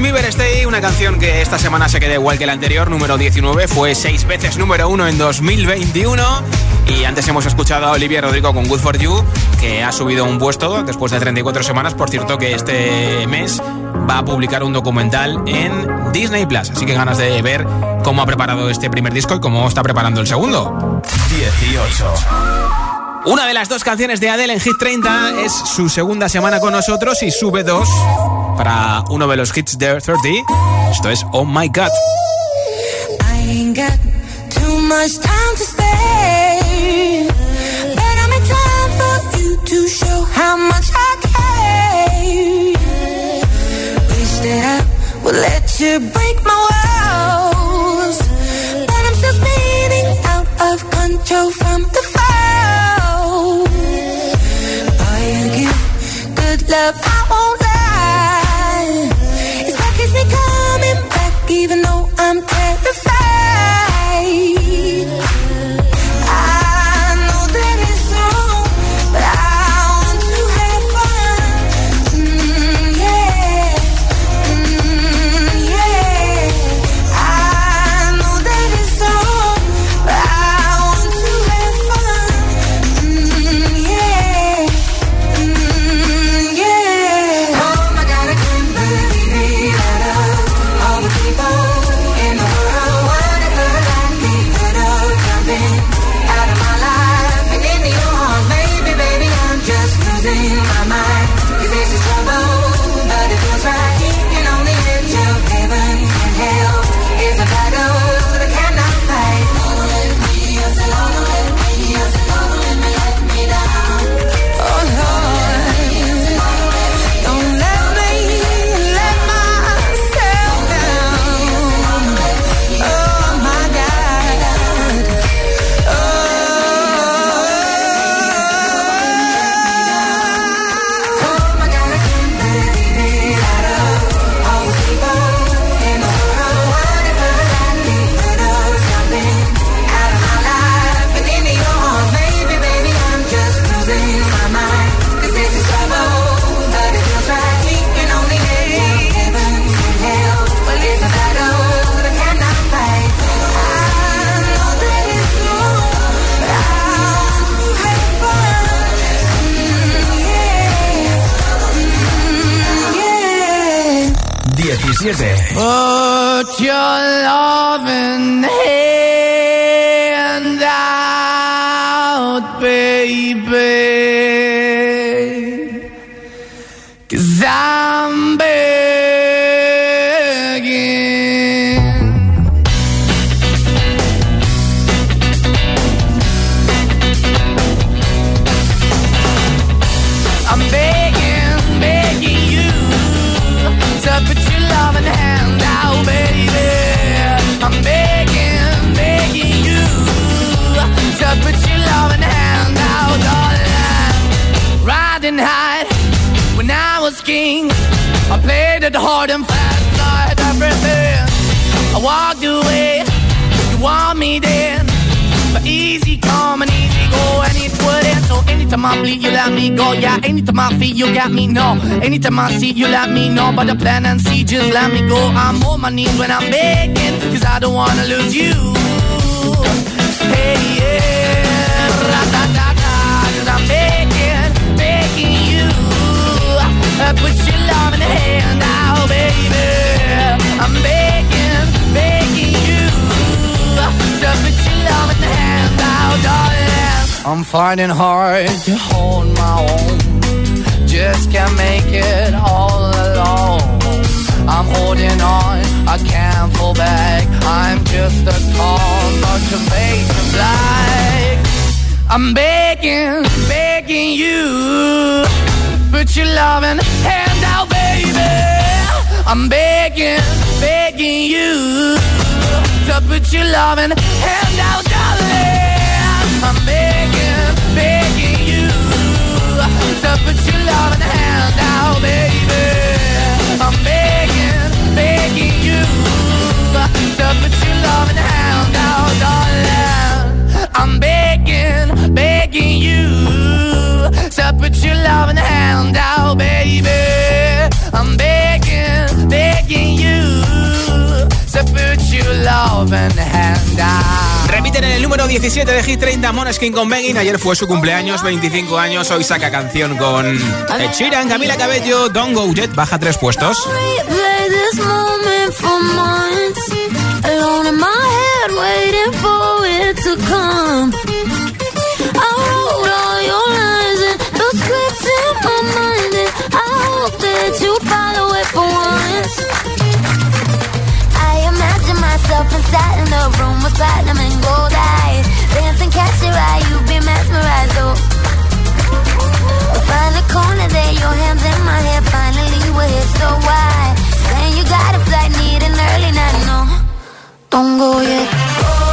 Justin 0.00 0.14
Bieber 0.14 0.30
Stay, 0.30 0.64
una 0.64 0.80
canción 0.80 1.18
que 1.18 1.42
esta 1.42 1.58
semana 1.58 1.86
se 1.86 2.00
queda 2.00 2.14
igual 2.14 2.38
que 2.38 2.46
la 2.46 2.54
anterior, 2.54 2.88
número 2.88 3.18
19, 3.18 3.68
fue 3.68 3.94
seis 3.94 4.24
veces 4.24 4.56
número 4.56 4.88
uno 4.88 5.06
en 5.06 5.18
2021. 5.18 6.22
Y 6.86 7.04
antes 7.04 7.28
hemos 7.28 7.44
escuchado 7.44 7.86
a 7.86 7.90
Olivia 7.90 8.22
Rodrigo 8.22 8.54
con 8.54 8.66
Good 8.66 8.80
For 8.80 8.96
You, 8.96 9.22
que 9.60 9.82
ha 9.82 9.92
subido 9.92 10.24
un 10.24 10.38
puesto 10.38 10.82
después 10.84 11.12
de 11.12 11.20
34 11.20 11.62
semanas. 11.62 11.92
Por 11.92 12.08
cierto, 12.08 12.38
que 12.38 12.54
este 12.54 13.26
mes 13.26 13.60
va 14.08 14.18
a 14.18 14.24
publicar 14.24 14.62
un 14.62 14.72
documental 14.72 15.42
en 15.46 16.12
Disney 16.12 16.46
Plus. 16.46 16.70
Así 16.70 16.86
que 16.86 16.94
ganas 16.94 17.18
de 17.18 17.42
ver 17.42 17.66
cómo 18.02 18.22
ha 18.22 18.26
preparado 18.26 18.70
este 18.70 18.88
primer 18.88 19.12
disco 19.12 19.34
y 19.34 19.40
cómo 19.40 19.68
está 19.68 19.82
preparando 19.82 20.22
el 20.22 20.26
segundo. 20.26 21.02
18. 21.28 22.14
Una 23.26 23.46
de 23.46 23.52
las 23.52 23.68
dos 23.68 23.84
canciones 23.84 24.18
de 24.18 24.30
Adele 24.30 24.54
en 24.54 24.60
Hit 24.60 24.78
30 24.78 25.42
es 25.44 25.52
su 25.52 25.90
segunda 25.90 26.30
semana 26.30 26.58
con 26.58 26.72
nosotros 26.72 27.22
y 27.22 27.30
sube 27.30 27.64
dos 27.64 27.90
para 28.62 29.02
uno 29.08 29.26
de 29.26 29.38
los 29.38 29.56
hits 29.56 29.78
de 29.78 29.98
30. 30.02 30.18
Esto 30.90 31.08
es 31.08 31.24
Oh 31.32 31.46
My 31.46 31.66
God. 31.68 31.88
Control 51.30 51.50
from 51.52 51.82
the 51.82 52.02
fall. 52.14 53.64
Boy, 54.98 55.22
you 55.38 55.46
give 55.56 56.34
good 56.36 56.68
love, 56.68 56.96
even 61.50 61.82
though 61.82 61.89
97. 165.00 167.59
Anytime 218.72 218.86
I 218.86 219.02
bleed, 219.02 219.22
you 219.22 219.30
let 219.30 219.52
me 219.52 219.70
go. 219.70 219.92
Yeah, 219.92 220.20
anytime 220.22 220.60
I 220.60 220.70
feel, 220.78 220.94
you 220.94 221.12
got 221.12 221.32
me. 221.32 221.46
No, 221.48 221.78
anytime 222.02 222.38
I 222.38 222.52
see, 222.52 222.70
you 222.70 222.86
let 222.86 223.10
me 223.10 223.28
know. 223.28 223.52
But 223.54 223.66
the 223.66 223.74
plan 223.74 224.06
and 224.06 224.20
see, 224.20 224.44
just 224.44 224.72
let 224.72 224.92
me 224.92 225.00
go. 225.08 225.16
I'm 225.34 225.60
on 225.64 225.80
my 225.80 225.90
knees 225.90 226.16
when 226.18 226.30
I'm 226.30 226.48
begging, 226.50 227.20
cause 227.32 227.44
I 227.44 227.58
don't 227.58 227.74
wanna 227.74 228.04
lose 228.04 228.34
you. 228.34 228.54
Hey, 230.30 230.54
yeah, 230.78 231.88
ra-da-da-da, 232.12 232.94
cause 233.34 233.48
I'm 233.48 233.66
begging, 233.66 234.52
begging 234.76 235.34
you. 235.50 235.66
Uh, 237.02 237.12
put 237.18 237.34
your 237.48 237.58
love 237.66 237.94
in 237.94 238.00
the 238.00 238.06
hand 238.06 238.62
out, 238.62 239.08
baby. 239.08 239.66
I'm 240.62 240.74
begging 240.82 241.39
I'm 247.22 247.44
fighting 247.44 247.90
hard 247.90 248.48
to 248.48 248.74
hold 248.76 249.26
my 249.36 249.56
own. 249.68 250.88
Just 250.88 251.30
can't 251.30 251.54
make 251.56 251.92
it 251.92 252.34
all 252.34 252.90
alone. 252.90 253.60
I'm 254.48 254.66
holding 254.76 255.20
on, 255.20 255.58
I 255.86 255.98
can't 255.98 256.50
fall 256.56 256.72
back. 256.72 257.28
I'm 257.44 257.84
just 257.84 258.22
a 258.26 258.56
call, 258.56 259.10
motivation 259.28 260.24
black. 260.32 261.46
I'm 262.08 262.32
begging, 262.32 263.22
begging 263.48 264.12
you. 264.12 265.24
Put 265.92 266.16
your 266.16 266.26
loving 266.26 266.78
hand 267.04 267.44
out. 267.44 267.68
Baby. 267.68 268.16
I'm 269.26 269.48
begging, 269.50 270.24
begging 270.58 271.30
you 271.30 271.96
to 272.86 273.00
put 273.06 273.30
your 273.30 273.44
loving 273.44 273.90
hand 273.90 274.58
out, 274.58 274.84
darling. 274.84 275.69
I'm 276.50 276.66
begging, 276.66 277.54
begging 277.76 278.42
you 278.44 278.66
to 280.02 280.10
put 280.26 280.34
your 280.50 280.60
loving 280.66 281.00
hand 281.00 281.54
out, 281.60 282.02
baby. 282.02 282.66
I'm 283.62 283.76
begging, 283.84 284.96
begging 284.96 285.62
you 285.62 285.80
to 286.74 287.26
put 287.38 287.54
your 287.64 287.76
loving 287.86 288.16
hand 288.16 288.74
out, 288.74 289.12
darling. 289.22 290.19
I'm 290.74 290.98
begging, 290.98 292.14
begging 292.14 292.78
you 292.78 293.08
to 294.30 294.54
put 294.58 294.76
your 294.84 294.94
loving 294.94 295.36
hand 295.36 295.96
out, 295.96 296.38
baby. 296.38 296.88
I'm 297.92 298.16
begging, 298.16 299.28
begging 299.28 299.96
you 299.96 300.46
to 301.52 301.64
put 301.64 302.00
your 302.12 302.34
loving 302.44 303.16
hand 303.16 303.80
out. 303.80 304.50
Repiten 304.50 304.84
en 304.84 304.92
el 304.92 305.02
número 305.02 305.26
17 305.26 305.70
de 305.70 305.82
Hit 305.82 306.00
30 306.00 306.32
Moneskin 306.32 306.72
con 306.72 306.88
Begging. 306.88 307.16
Ayer 307.16 307.38
fue 307.38 307.54
su 307.56 307.66
cumpleaños, 307.66 308.22
25 308.22 308.78
años. 308.78 309.10
Hoy 309.10 309.24
saca 309.24 309.50
canción 309.50 309.96
con 309.96 310.26
Ed 310.26 310.92
Sheeran, 310.92 311.28
Camila 311.28 311.56
Cabello, 311.56 312.08
Don't 312.08 312.34
Go 312.34 312.52
Jet. 312.52 312.74
Baja 312.74 312.98
tres 312.98 313.16
puestos. 313.18 313.66
Head, 318.50 318.58
waiting 318.58 319.12
for 319.20 319.66
it 319.66 319.96
to 319.96 320.16
come. 320.26 320.92
I 322.14 322.30
wrote 322.40 322.90
all 322.90 323.20
your 323.22 323.48
lines 323.60 324.00
and 324.10 324.18
the 324.34 324.48
scripts 324.58 325.06
in 325.06 325.34
my 325.46 325.58
mind, 325.76 326.14
and 326.18 326.30
I 326.54 326.66
hope 326.82 327.14
that 327.20 327.52
you 327.62 327.72
follow 327.86 328.34
it 328.34 328.46
for 328.50 328.66
once. 328.66 329.34
I 331.14 331.46
imagine 331.46 331.98
myself 332.00 332.46
inside 332.50 332.98
in 333.02 333.08
the 333.10 333.24
room 333.38 333.62
with 333.62 333.74
platinum 333.74 334.18
and 334.18 334.42
gold 334.42 334.74
eyes, 334.74 335.26
dancing, 335.54 335.90
catch 335.90 336.22
your 336.22 336.34
eye, 336.34 336.62
you 336.70 336.76
be 336.90 336.98
mesmerized. 337.04 337.76
Oh. 337.78 337.94
Find 339.86 340.14
a 340.16 340.24
corner 340.32 340.68
there, 340.68 340.92
your 340.98 341.14
hands 341.22 341.44
in 341.44 341.60
my 341.64 341.78
hair. 341.78 342.02
Finally, 342.02 342.70
we're 342.74 342.88
here, 342.88 343.10
so 343.18 343.28
why? 343.46 343.94
Saying 344.26 344.56
you 344.58 344.64
got 344.64 344.94
a 344.94 345.00
flight, 345.06 345.30
need 345.38 345.62
an 345.62 345.74
early 345.74 346.12
night. 346.12 346.38
No, 346.46 346.89
don't 347.50 347.78
go 347.78 348.00
yet. 348.00 348.89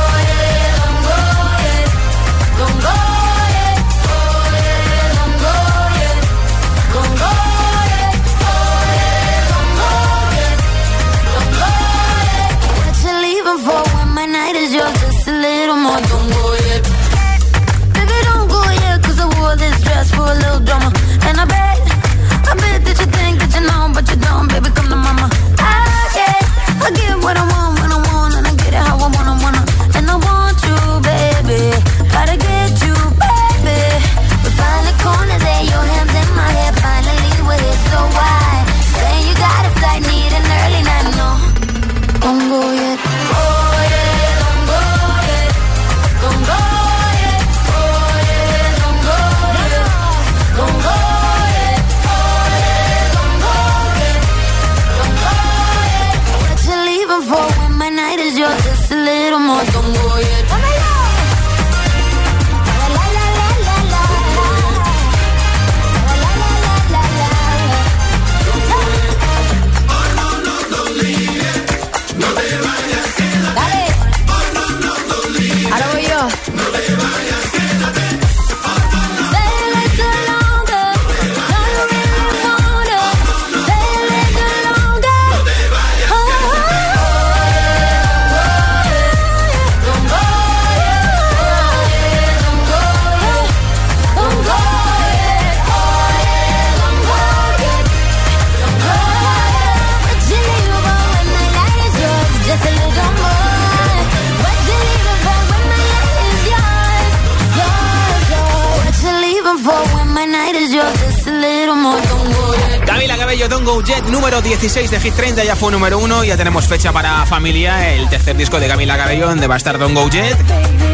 Jet, 113.82 114.04
número 114.06 114.42
16 114.42 114.92
de 114.92 115.00
Hit 115.00 115.14
30, 115.14 115.44
ya 115.44 115.56
fue 115.56 115.72
número 115.72 116.00
1. 116.00 116.24
Ya 116.24 116.38
tenemos 116.38 116.68
fecha 116.68 116.92
para 116.92 117.26
Familia, 117.26 117.94
el 117.94 118.10
tercer 118.10 118.36
disco 118.36 118.60
de 118.60 118.68
Camila 118.68 118.98
Cabello, 118.98 119.28
donde 119.28 119.48
va 119.48 119.56
a 119.56 119.58
estar 119.58 119.78
Don't 119.78 119.96
Go 119.96 120.10
Jet. 120.10 120.38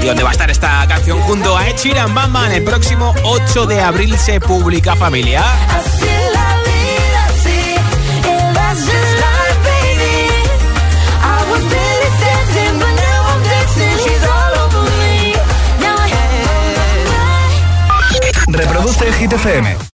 Y 0.02 0.06
donde 0.06 0.24
va 0.24 0.30
a 0.30 0.32
estar 0.32 0.50
esta 0.50 0.86
canción 0.88 1.20
junto 1.22 1.58
a 1.58 1.68
Ed 1.68 1.76
Sheeran 1.78 2.14
Bamba. 2.14 2.48
En 2.48 2.54
el 2.54 2.64
próximo 2.64 3.14
8 3.24 3.66
de 3.68 3.82
abril 3.82 4.18
se 4.18 4.40
publica 4.40 4.96
Familia. 4.96 5.44
Reproduce 18.48 19.12
Hit 19.14 19.34
FM. 19.34 19.83